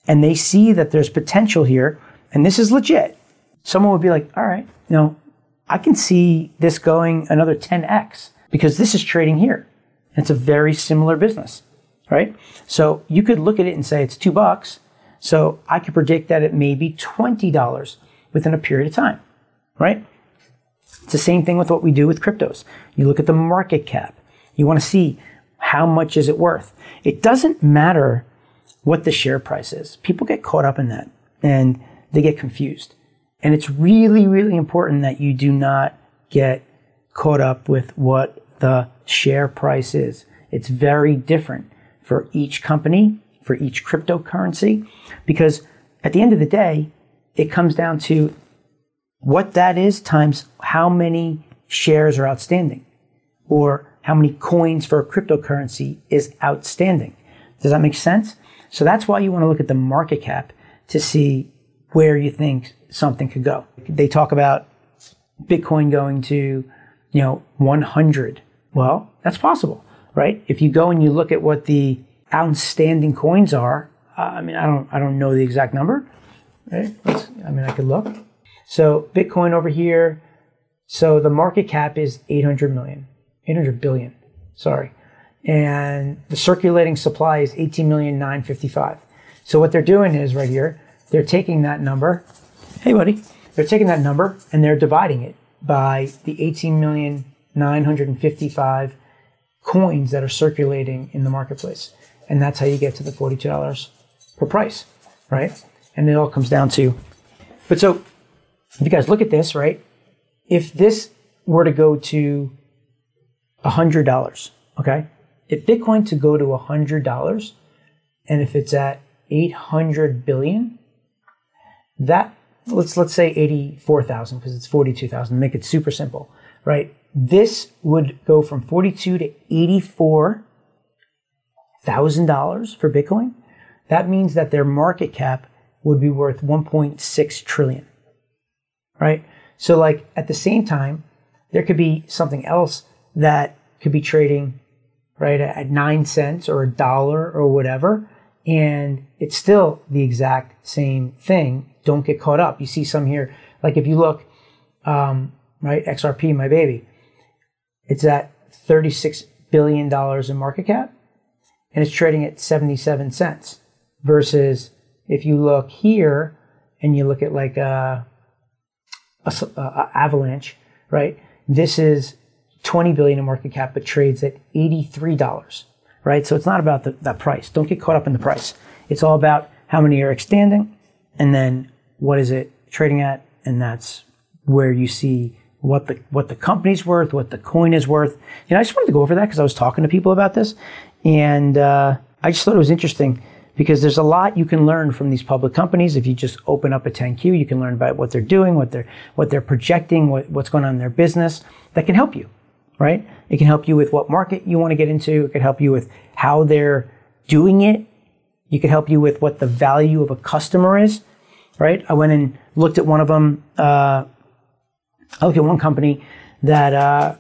and 0.07 0.23
they 0.23 0.35
see 0.35 0.73
that 0.73 0.93
there's 0.93 1.11
potential 1.11 1.65
here, 1.65 2.01
and 2.33 2.47
this 2.47 2.59
is 2.59 2.71
legit, 2.71 3.19
someone 3.65 3.91
would 3.93 4.01
be 4.01 4.11
like, 4.11 4.31
all 4.37 4.47
right, 4.47 4.67
you 4.89 4.97
know, 4.97 5.17
I 5.69 5.79
can 5.79 5.97
see 5.97 6.53
this 6.61 6.79
going 6.79 7.27
another 7.29 7.57
10x 7.57 8.31
because 8.51 8.77
this 8.77 8.95
is 8.95 9.03
trading 9.03 9.39
here. 9.39 9.67
It's 10.17 10.31
a 10.31 10.35
very 10.35 10.73
similar 10.73 11.17
business, 11.17 11.63
right? 12.09 12.35
So 12.67 13.03
you 13.09 13.23
could 13.23 13.41
look 13.41 13.59
at 13.59 13.67
it 13.67 13.75
and 13.75 13.85
say 13.85 14.03
it's 14.03 14.17
two 14.17 14.33
bucks. 14.33 14.79
So 15.19 15.59
I 15.69 15.81
could 15.81 15.95
predict 15.95 16.29
that 16.29 16.43
it 16.43 16.55
may 16.55 16.75
be 16.75 16.93
$20 16.93 17.97
within 18.33 18.55
a 18.55 18.59
period 18.59 18.87
of 18.87 18.95
time, 18.95 19.21
right? 19.79 20.05
It's 21.03 21.13
the 21.13 21.19
same 21.19 21.45
thing 21.45 21.57
with 21.57 21.71
what 21.71 21.83
we 21.83 21.91
do 21.91 22.07
with 22.07 22.21
cryptos. 22.21 22.65
You 22.95 23.07
look 23.07 23.21
at 23.21 23.27
the 23.27 23.33
market 23.33 23.87
cap. 23.87 24.19
You 24.55 24.67
want 24.67 24.81
to 24.81 24.87
see 24.87 25.19
how 25.59 25.87
much 25.87 26.17
is 26.17 26.29
it 26.29 26.39
worth. 26.39 26.73
It 27.05 27.23
doesn't 27.23 27.63
matter 27.63 28.25
what 28.83 29.05
the 29.05 29.13
share 29.13 29.39
price 29.39 29.73
is. 29.73 29.97
People 29.97 30.27
get 30.27 30.43
caught 30.43 30.65
up 30.65 30.79
in 30.79 30.89
that 30.89 31.11
and 31.43 31.83
they 32.13 32.23
get 32.23 32.39
confused. 32.39 32.95
And 33.41 33.55
it's 33.55 33.69
really, 33.69 34.27
really 34.27 34.57
important 34.57 35.03
that 35.03 35.21
you 35.21 35.35
do 35.35 35.53
not 35.53 35.99
get 36.31 36.63
caught 37.15 37.41
up 37.41 37.69
with 37.69 37.97
what 37.99 38.43
the 38.61 38.89
share 39.05 39.49
price 39.49 39.95
is. 39.95 40.25
It's 40.51 40.69
very 40.69 41.17
different 41.17 41.71
for 42.01 42.29
each 42.33 42.63
company, 42.63 43.19
for 43.43 43.55
each 43.57 43.85
cryptocurrency, 43.85 44.89
because 45.27 45.63
at 46.05 46.13
the 46.13 46.23
end 46.23 46.33
of 46.33 46.39
the 46.39 46.47
day, 46.47 46.91
it 47.35 47.47
comes 47.47 47.75
down 47.75 47.99
to 47.99 48.35
what 49.21 49.53
that 49.53 49.79
is 49.79 50.01
times 50.01 50.47
how 50.63 50.89
many 50.89 51.45
shares 51.67 52.19
are 52.19 52.27
outstanding 52.27 52.85
or 53.49 53.87
how 54.03 54.15
many 54.15 54.35
coins 54.35 54.87
for 54.87 55.01
a 55.01 55.05
cryptocurrency 55.05 55.99
is 56.11 56.35
outstanding. 56.43 57.17
Does 57.61 57.73
that 57.73 57.81
make 57.81 57.95
sense? 57.95 58.37
So 58.71 58.85
that's 58.85 59.09
why 59.09 59.19
you 59.21 59.33
want 59.33 59.43
to 59.43 59.49
look 59.49 59.61
at 59.61 59.69
the 59.69 59.75
market 59.75 60.23
cap 60.23 60.53
to 60.89 61.01
see 61.01 61.51
where 61.91 62.17
you 62.17 62.31
think 62.31 62.75
something 62.89 63.29
could 63.29 63.43
go. 63.43 63.67
They 63.89 64.07
talk 64.07 64.33
about 64.33 64.69
Bitcoin 65.45 65.91
going 65.91 66.23
to, 66.23 66.65
you 67.13 67.23
know, 67.23 67.43
100 67.57 68.43
well, 68.77 69.11
that's 69.23 69.39
possible, 69.39 69.83
right? 70.15 70.45
If 70.49 70.61
you 70.61 70.69
go 70.69 70.91
and 70.91 71.03
you 71.03 71.11
look 71.11 71.33
at 71.33 71.41
what 71.41 71.65
the 71.65 71.99
outstanding 72.35 73.15
coins 73.15 73.55
are, 73.55 73.89
uh, 74.19 74.21
I 74.21 74.43
mean, 74.43 74.55
I 74.55 74.67
don't, 74.67 74.87
I 74.93 74.99
don't 74.99 75.19
know 75.19 75.35
the 75.35 75.41
exact 75.41 75.73
number, 75.73 76.07
right? 76.71 76.95
I 77.07 77.51
mean, 77.51 77.65
I 77.65 77.73
could 77.73 77.87
look. 77.87 78.07
So 78.67 79.09
Bitcoin 79.15 79.53
over 79.53 79.69
here. 79.69 80.21
So 80.87 81.19
the 81.19 81.31
market 81.31 81.69
cap 81.69 81.97
is 81.97 82.21
800 82.29 82.75
million, 82.75 83.07
800 83.47 83.81
billion, 83.81 84.15
sorry. 84.55 84.93
And 85.45 86.21
the 86.29 86.37
circulating 86.37 86.97
supply 86.97 87.39
is 87.39 87.55
18 87.57 87.89
million 87.89 88.19
955. 88.19 88.99
So 89.45 89.59
what 89.59 89.73
they're 89.73 89.83
doing 89.83 90.15
is 90.15 90.35
right 90.35 90.49
here, 90.49 90.81
they're 91.11 91.25
taking 91.25 91.63
that 91.63 91.81
number. 91.81 92.25
Hey, 92.81 92.93
buddy. 92.93 93.23
They're 93.55 93.65
taking 93.65 93.87
that 93.87 94.01
number 94.01 94.37
and 94.53 94.63
they're 94.63 94.79
dividing 94.79 95.23
it 95.23 95.35
by 95.63 96.13
the 96.25 96.41
18 96.43 96.79
million 96.79 97.25
955 97.55 98.95
coins 99.63 100.11
that 100.11 100.23
are 100.23 100.29
circulating 100.29 101.11
in 101.13 101.25
the 101.25 101.31
marketplace. 101.31 101.93
And 102.29 102.43
that's 102.43 102.59
how 102.59 102.67
you 102.67 102.77
get 102.77 102.95
to 102.97 103.03
the 103.03 103.11
$42 103.11 103.89
per 104.37 104.47
price, 104.47 104.85
right? 105.31 105.65
And 105.97 106.09
it 106.09 106.15
all 106.15 106.29
comes 106.29 106.51
down 106.51 106.69
to, 106.71 106.95
but 107.69 107.81
so 107.81 108.05
if 108.79 108.83
you 108.83 108.91
guys 108.91 109.09
look 109.09 109.21
at 109.21 109.31
this, 109.31 109.55
right? 109.55 109.83
If 110.49 110.73
this 110.73 111.11
were 111.45 111.65
to 111.65 111.73
go 111.73 111.97
to 111.97 112.51
$100, 113.65 114.51
okay? 114.81 115.07
If 115.49 115.67
Bitcoin 115.67 116.07
to 116.09 116.15
go 116.15 116.37
to 116.37 116.45
$100, 116.45 117.53
and 118.29 118.43
if 118.43 118.55
it's 118.57 118.75
at 118.75 119.01
800 119.31 120.25
billion, 120.25 120.79
that 121.99 122.35
let's 122.67 122.97
let's 122.97 123.15
say 123.15 123.31
84,000 123.31 124.39
because 124.39 124.55
it's 124.55 124.67
42,000 124.67 125.39
make 125.39 125.55
it 125.55 125.65
super 125.65 125.91
simple, 125.91 126.31
right? 126.65 126.95
this 127.19 127.73
would 127.83 128.19
go 128.27 128.43
from 128.43 128.61
42 128.61 129.17
to 129.17 129.33
84 129.51 130.45
thousand 131.83 132.27
dollars 132.27 132.75
for 132.75 132.93
Bitcoin. 132.93 133.33
That 133.89 134.09
means 134.09 134.35
that 134.35 134.51
their 134.51 134.65
market 134.65 135.15
cap 135.15 135.47
would 135.83 136.01
be 136.01 136.11
worth 136.11 136.43
1.6 136.43 137.45
trillion. 137.45 137.87
Right? 139.01 139.25
So 139.57 139.79
like 139.79 140.07
at 140.17 140.29
the 140.29 140.35
same 140.35 140.65
time, 140.65 141.05
there 141.53 141.63
could 141.63 141.77
be 141.77 142.05
something 142.07 142.45
else 142.47 142.85
that 143.15 143.57
could 143.81 143.93
be 143.93 144.01
trading 144.01 144.61
right 145.19 145.41
at 145.41 145.71
9 145.71 146.05
cents 146.05 146.49
or 146.49 146.63
a 146.63 146.71
dollar 146.71 147.31
or 147.31 147.47
whatever 147.47 148.09
and 148.47 149.05
it's 149.19 149.37
still 149.37 149.83
the 149.91 150.03
exact 150.03 150.67
same 150.67 151.13
thing. 151.19 151.75
Don't 151.85 152.07
get 152.07 152.21
caught 152.21 152.41
up. 152.41 152.61
You 152.61 152.67
see 152.67 152.85
some 152.85 153.07
here, 153.07 153.35
like 153.63 153.77
if 153.77 153.87
you 153.87 153.97
look, 153.97 154.25
um, 154.85 155.33
right, 155.61 155.85
XRP, 155.85 156.35
my 156.35 156.49
baby, 156.49 156.87
it's 157.87 158.05
at 158.05 158.33
$36 158.51 159.25
billion 159.51 159.93
in 159.93 160.37
market 160.37 160.67
cap 160.67 160.93
and 161.73 161.85
it's 161.85 161.95
trading 161.95 162.25
at 162.25 162.39
77 162.39 163.11
cents 163.11 163.61
versus 164.03 164.71
if 165.09 165.25
you 165.25 165.43
look 165.43 165.71
here 165.71 166.39
and 166.81 166.97
you 166.97 167.07
look 167.07 167.23
at 167.23 167.33
like 167.33 167.57
a, 167.57 168.07
a, 169.27 169.91
avalanche, 169.95 170.57
right? 170.91 171.19
This 171.49 171.79
is 171.79 172.15
20 172.63 172.93
billion 172.93 173.19
in 173.19 173.25
market 173.25 173.53
cap, 173.53 173.75
but 173.75 173.85
trades 173.85 174.23
at 174.25 174.37
$83, 174.55 175.65
right? 176.05 176.27
So 176.27 176.37
it's 176.37 176.47
not 176.47 176.61
about 176.61 176.85
the, 176.85 176.93
that 177.03 177.19
price. 177.19 177.49
Don't 177.49 177.69
get 177.69 177.81
caught 177.81 177.97
up 177.97 178.07
in 178.07 178.13
the 178.13 178.19
price. 178.19 178.55
It's 178.89 179.03
all 179.03 179.15
about 179.15 179.51
how 179.69 179.81
many 179.81 180.01
are 180.03 180.11
extending 180.11 180.77
and 181.19 181.35
then 181.35 181.71
what 181.99 182.19
is 182.19 182.31
it 182.31 182.53
trading 182.71 183.01
at? 183.01 183.27
And 183.45 183.61
that's 183.61 184.05
where 184.45 184.73
you 184.73 184.89
see 184.89 185.37
what 185.61 185.87
the 185.87 185.99
what 186.11 186.29
the 186.29 186.37
company's 186.37 186.85
worth, 186.85 187.13
what 187.13 187.31
the 187.31 187.39
coin 187.39 187.75
is 187.75 187.89
worth. 187.89 188.17
Know, 188.51 188.59
I 188.59 188.63
just 188.63 188.77
wanted 188.77 188.87
to 188.87 188.93
go 188.93 189.03
over 189.03 189.15
that 189.15 189.25
because 189.25 189.39
I 189.39 189.43
was 189.43 189.55
talking 189.55 189.83
to 189.83 189.89
people 189.89 190.13
about 190.13 190.35
this, 190.35 190.55
and 191.05 191.57
uh, 191.57 191.97
I 192.23 192.31
just 192.31 192.45
thought 192.45 192.55
it 192.55 192.59
was 192.59 192.71
interesting 192.71 193.23
because 193.57 193.81
there's 193.81 193.99
a 193.99 194.03
lot 194.03 194.37
you 194.37 194.45
can 194.45 194.67
learn 194.67 194.93
from 194.93 195.11
these 195.11 195.23
public 195.23 195.55
companies. 195.55 195.97
If 195.97 196.07
you 196.07 196.15
just 196.15 196.39
open 196.47 196.73
up 196.73 196.87
a 196.87 196.91
10Q, 196.91 197.39
you 197.39 197.47
can 197.47 197.59
learn 197.59 197.75
about 197.75 197.97
what 197.97 198.11
they're 198.11 198.21
doing, 198.21 198.55
what 198.55 198.71
they're 198.71 198.87
what 199.15 199.31
they're 199.31 199.41
projecting, 199.41 200.09
what, 200.09 200.29
what's 200.31 200.51
going 200.51 200.65
on 200.65 200.75
in 200.75 200.79
their 200.79 200.91
business. 200.91 201.43
That 201.75 201.87
can 201.87 201.95
help 201.95 202.15
you, 202.15 202.29
right? 202.79 203.07
It 203.29 203.39
can 203.39 203.47
help 203.47 203.67
you 203.67 203.77
with 203.77 203.93
what 203.93 204.09
market 204.09 204.47
you 204.47 204.59
want 204.59 204.73
to 204.73 204.77
get 204.77 204.89
into. 204.89 205.27
It 205.27 205.33
can 205.33 205.41
help 205.41 205.61
you 205.61 205.73
with 205.73 205.91
how 206.15 206.45
they're 206.45 206.91
doing 207.27 207.63
it. 207.63 207.85
You 208.49 208.61
can 208.61 208.71
help 208.71 208.89
you 208.89 209.01
with 209.01 209.21
what 209.21 209.41
the 209.41 209.47
value 209.47 210.03
of 210.03 210.11
a 210.11 210.17
customer 210.17 210.79
is, 210.79 211.03
right? 211.59 211.85
I 211.89 211.95
went 211.95 212.13
and 212.13 212.39
looked 212.55 212.79
at 212.79 212.87
one 212.87 213.01
of 213.01 213.09
them. 213.09 213.43
Uh, 213.59 214.05
I 215.21 215.27
looked 215.27 215.39
at 215.39 215.45
one 215.45 215.59
company 215.59 216.05
that 216.43 216.73
uh, 216.73 217.17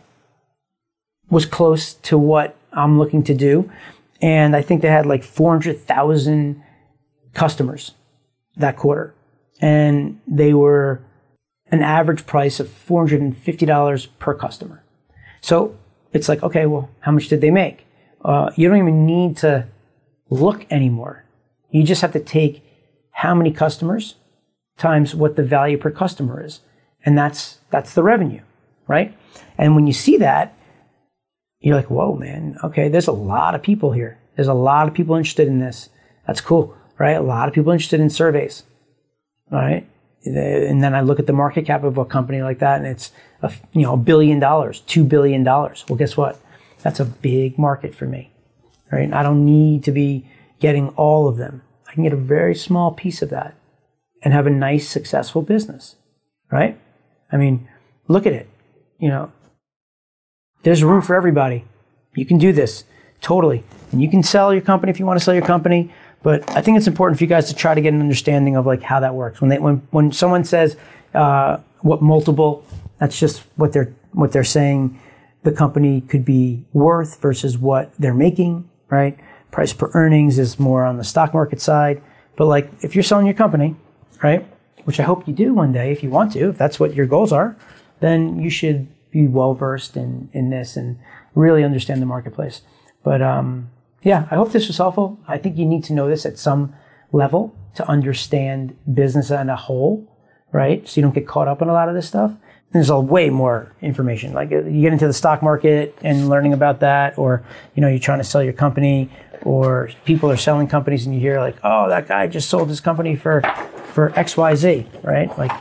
was 1.31 1.47
close 1.47 1.95
to 1.95 2.17
what 2.17 2.57
I'm 2.73 2.99
looking 2.99 3.23
to 3.25 3.35
do, 3.35 3.71
and 4.21 4.57
I 4.57 4.63
think 4.63 4.83
they 4.83 4.89
had 4.89 5.07
like 5.07 5.23
400,000 5.23 6.63
customers 7.35 7.93
that 8.57 8.77
quarter, 8.77 9.15
and 9.61 10.21
they 10.27 10.55
were 10.55 11.03
an 11.71 11.83
average 11.83 12.27
price 12.27 12.61
of 12.61 12.69
$450 12.69 14.09
per 14.19 14.35
customer. 14.35 14.83
So 15.41 15.77
it's 16.13 16.29
like, 16.29 16.43
okay, 16.43 16.67
well, 16.67 16.91
how 17.01 17.13
much 17.13 17.29
did 17.29 17.41
they 17.41 17.51
make? 17.51 17.87
Uh, 18.25 18.51
you 18.57 18.69
don't 18.69 18.79
even 18.79 19.07
need 19.07 19.37
to 19.39 19.67
look 20.31 20.67
anymore. 20.71 21.25
You 21.71 21.83
just 21.83 22.03
have 22.03 22.13
to 22.13 22.21
take 22.21 22.63
how 23.11 23.35
many 23.35 23.51
customers 23.51 24.17
times 24.77 25.15
what 25.15 25.37
the 25.37 25.43
value 25.43 25.79
per 25.79 25.91
customer 25.91 26.45
is. 26.45 26.61
And 27.05 27.17
that's, 27.17 27.59
that's 27.71 27.95
the 27.95 28.03
revenue, 28.03 28.43
right? 28.87 29.17
And 29.59 29.75
when 29.75 29.87
you 29.87 29.93
see 29.93 30.17
that, 30.19 30.55
you're 31.67 31.77
like, 31.77 31.91
whoa, 31.91 32.15
man, 32.15 32.57
okay, 32.63 32.89
there's 32.89 33.09
a 33.09 33.13
lot 33.13 33.57
of 33.57 33.63
people 33.63 33.91
here. 33.91 34.19
There's 34.37 34.47
a 34.47 34.55
lot 34.55 34.87
of 34.87 34.95
people 34.95 35.17
interested 35.17 35.49
in 35.49 35.59
this. 35.59 35.89
That's 36.25 36.41
cool, 36.41 36.77
right? 36.97 37.17
A 37.17 37.21
lot 37.21 37.49
of 37.49 37.55
people 37.55 37.73
interested 37.73 37.99
in 37.99 38.09
surveys, 38.09 38.63
right? 39.51 39.85
and 40.25 40.83
then 40.83 40.95
I 40.95 41.01
look 41.01 41.19
at 41.19 41.27
the 41.27 41.33
market 41.33 41.67
cap 41.67 41.85
of 41.85 41.99
a 41.99 42.05
company 42.05 42.43
like 42.43 42.59
that, 42.59 42.79
and 42.79 42.87
it's 42.87 43.13
a, 43.43 43.53
you 43.73 43.83
know 43.83 43.95
a 43.95 43.97
billion 43.97 44.39
dollars, 44.39 44.81
two 44.81 45.05
billion 45.05 45.45
dollars. 45.45 45.85
Well, 45.89 45.97
guess 45.97 46.17
what? 46.17 46.41
That's 46.83 47.01
a 47.01 47.05
big 47.05 47.59
market 47.59 47.95
for 47.95 48.07
me, 48.07 48.31
right? 48.91 49.13
I 49.13 49.23
don't 49.23 49.45
need 49.45 49.85
to 49.85 49.93
be 49.93 50.29
getting 50.61 50.89
all 50.91 51.29
of 51.29 51.37
them. 51.37 51.63
I 51.89 51.95
can 51.95 52.03
get 52.03 52.13
a 52.13 52.17
very 52.17 52.55
small 52.55 52.93
piece 52.93 53.23
of 53.23 53.31
that 53.31 53.55
and 54.23 54.33
have 54.33 54.47
a 54.47 54.51
nice, 54.51 54.89
successful 54.89 55.43
business, 55.43 55.97
right? 56.51 56.79
I 57.31 57.37
mean, 57.37 57.69
look 58.09 58.27
at 58.27 58.33
it. 58.33 58.49
You 58.99 59.09
know, 59.09 59.33
there's 60.63 60.83
room 60.83 61.03
for 61.03 61.15
everybody. 61.15 61.65
You 62.15 62.27
can 62.27 62.39
do 62.39 62.53
this 62.53 62.85
totally, 63.21 63.65
and 63.93 64.03
you 64.03 64.11
can 64.11 64.23
sell 64.23 64.53
your 64.53 64.63
company 64.63 64.91
if 64.91 64.99
you 64.99 65.07
want 65.07 65.19
to 65.19 65.25
sell 65.25 65.35
your 65.35 65.45
company. 65.45 65.93
But 66.23 66.51
I 66.57 66.61
think 66.61 66.77
it's 66.77 66.87
important 66.87 67.19
for 67.19 67.25
you 67.25 67.29
guys 67.29 67.49
to 67.49 67.55
try 67.55 67.75
to 67.75 67.81
get 67.81 67.93
an 67.93 68.01
understanding 68.01 68.57
of 68.57 68.67
like 68.67 68.83
how 68.83 69.01
that 69.01 69.15
works. 69.15 69.41
When 69.41 69.49
they 69.49 69.59
when 69.59 69.87
when 69.91 70.13
someone 70.13 70.45
says 70.45 70.77
uh, 71.15 71.59
what 71.81 72.03
multiple, 72.03 72.65
that's 72.99 73.19
just 73.19 73.45
what 73.57 73.73
they're 73.73 73.93
what 74.13 74.33
they're 74.33 74.45
saying 74.45 75.01
the 75.43 75.53
company 75.53 76.01
could 76.01 76.25
be 76.25 76.65
worth 76.73 77.21
versus 77.21 77.57
what 77.57 77.93
they're 77.99 78.15
making. 78.15 78.69
Right? 78.89 79.19
Price 79.53 79.73
per 79.73 79.91
earnings 79.95 80.39
is 80.39 80.59
more 80.59 80.85
on 80.85 80.97
the 80.97 81.05
stock 81.05 81.33
market 81.33 81.61
side. 81.61 82.03
But 82.37 82.47
like 82.47 82.69
if 82.83 82.95
you're 82.95 83.05
selling 83.05 83.27
your 83.27 83.35
company, 83.35 83.77
right? 84.23 84.45
Which 84.85 85.01
I 85.01 85.05
hope 85.05 85.27
you 85.29 85.35
do 85.35 85.55
one 85.55 85.73
day 85.73 85.93
if 85.93 86.03
you 86.03 86.11
want 86.11 86.33
to, 86.33 86.51
if 86.51 86.59
that's 86.59 86.79
what 86.79 86.95
your 86.95 87.07
goals 87.07 87.33
are, 87.33 87.57
then 88.01 88.41
you 88.41 88.51
should 88.51 88.89
be 89.23 89.29
well 89.29 89.55
versed 89.55 89.97
in 89.97 90.29
in 90.33 90.51
this 90.51 90.77
and 90.77 90.99
really 91.35 91.65
understand 91.65 92.03
the 92.03 92.07
marketplace. 92.07 92.63
But 93.03 93.23
um, 93.23 93.71
yeah, 94.03 94.27
I 94.31 94.35
hope 94.37 94.53
this 94.53 94.67
was 94.67 94.79
helpful. 94.79 95.19
I 95.27 95.39
think 95.39 95.57
you 95.57 95.67
need 95.67 95.85
to 95.85 95.93
know 95.93 96.09
this 96.09 96.27
at 96.27 96.39
some 96.39 96.75
level 97.13 97.57
to 97.75 97.89
understand 97.89 98.77
business 98.93 99.31
as 99.31 99.47
a 99.47 99.57
whole, 99.57 100.09
right? 100.53 100.87
So 100.89 101.01
you 101.01 101.03
don't 101.03 101.15
get 101.15 101.27
caught 101.27 101.49
up 101.49 101.63
in 101.63 101.69
a 101.69 101.73
lot 101.73 101.89
of 101.89 101.95
this 101.95 102.09
stuff. 102.09 102.33
There's 102.73 102.91
a 102.91 102.99
way 102.99 103.31
more 103.31 103.73
information. 103.81 104.33
Like 104.33 104.51
uh, 104.53 104.65
you 104.65 104.83
get 104.83 104.93
into 104.93 105.07
the 105.07 105.13
stock 105.13 105.43
market 105.43 105.97
and 106.03 106.29
learning 106.29 106.53
about 106.53 106.81
that, 106.81 107.17
or 107.17 107.45
you 107.75 107.81
know, 107.81 107.89
you're 107.89 107.99
trying 107.99 108.19
to 108.19 108.25
sell 108.25 108.43
your 108.43 108.53
company, 108.53 109.11
or 109.43 109.91
people 110.05 110.31
are 110.31 110.37
selling 110.37 110.67
companies 110.67 111.07
and 111.07 111.15
you 111.15 111.21
hear 111.21 111.41
like, 111.41 111.57
oh, 111.63 111.89
that 111.89 112.09
guy 112.09 112.27
just 112.27 112.51
sold 112.51 112.69
his 112.69 112.81
company 112.81 113.15
for 113.15 113.43
for 113.93 114.13
X, 114.19 114.37
Y, 114.37 114.55
Z, 114.57 114.87
right? 115.03 115.37
Like 115.39 115.53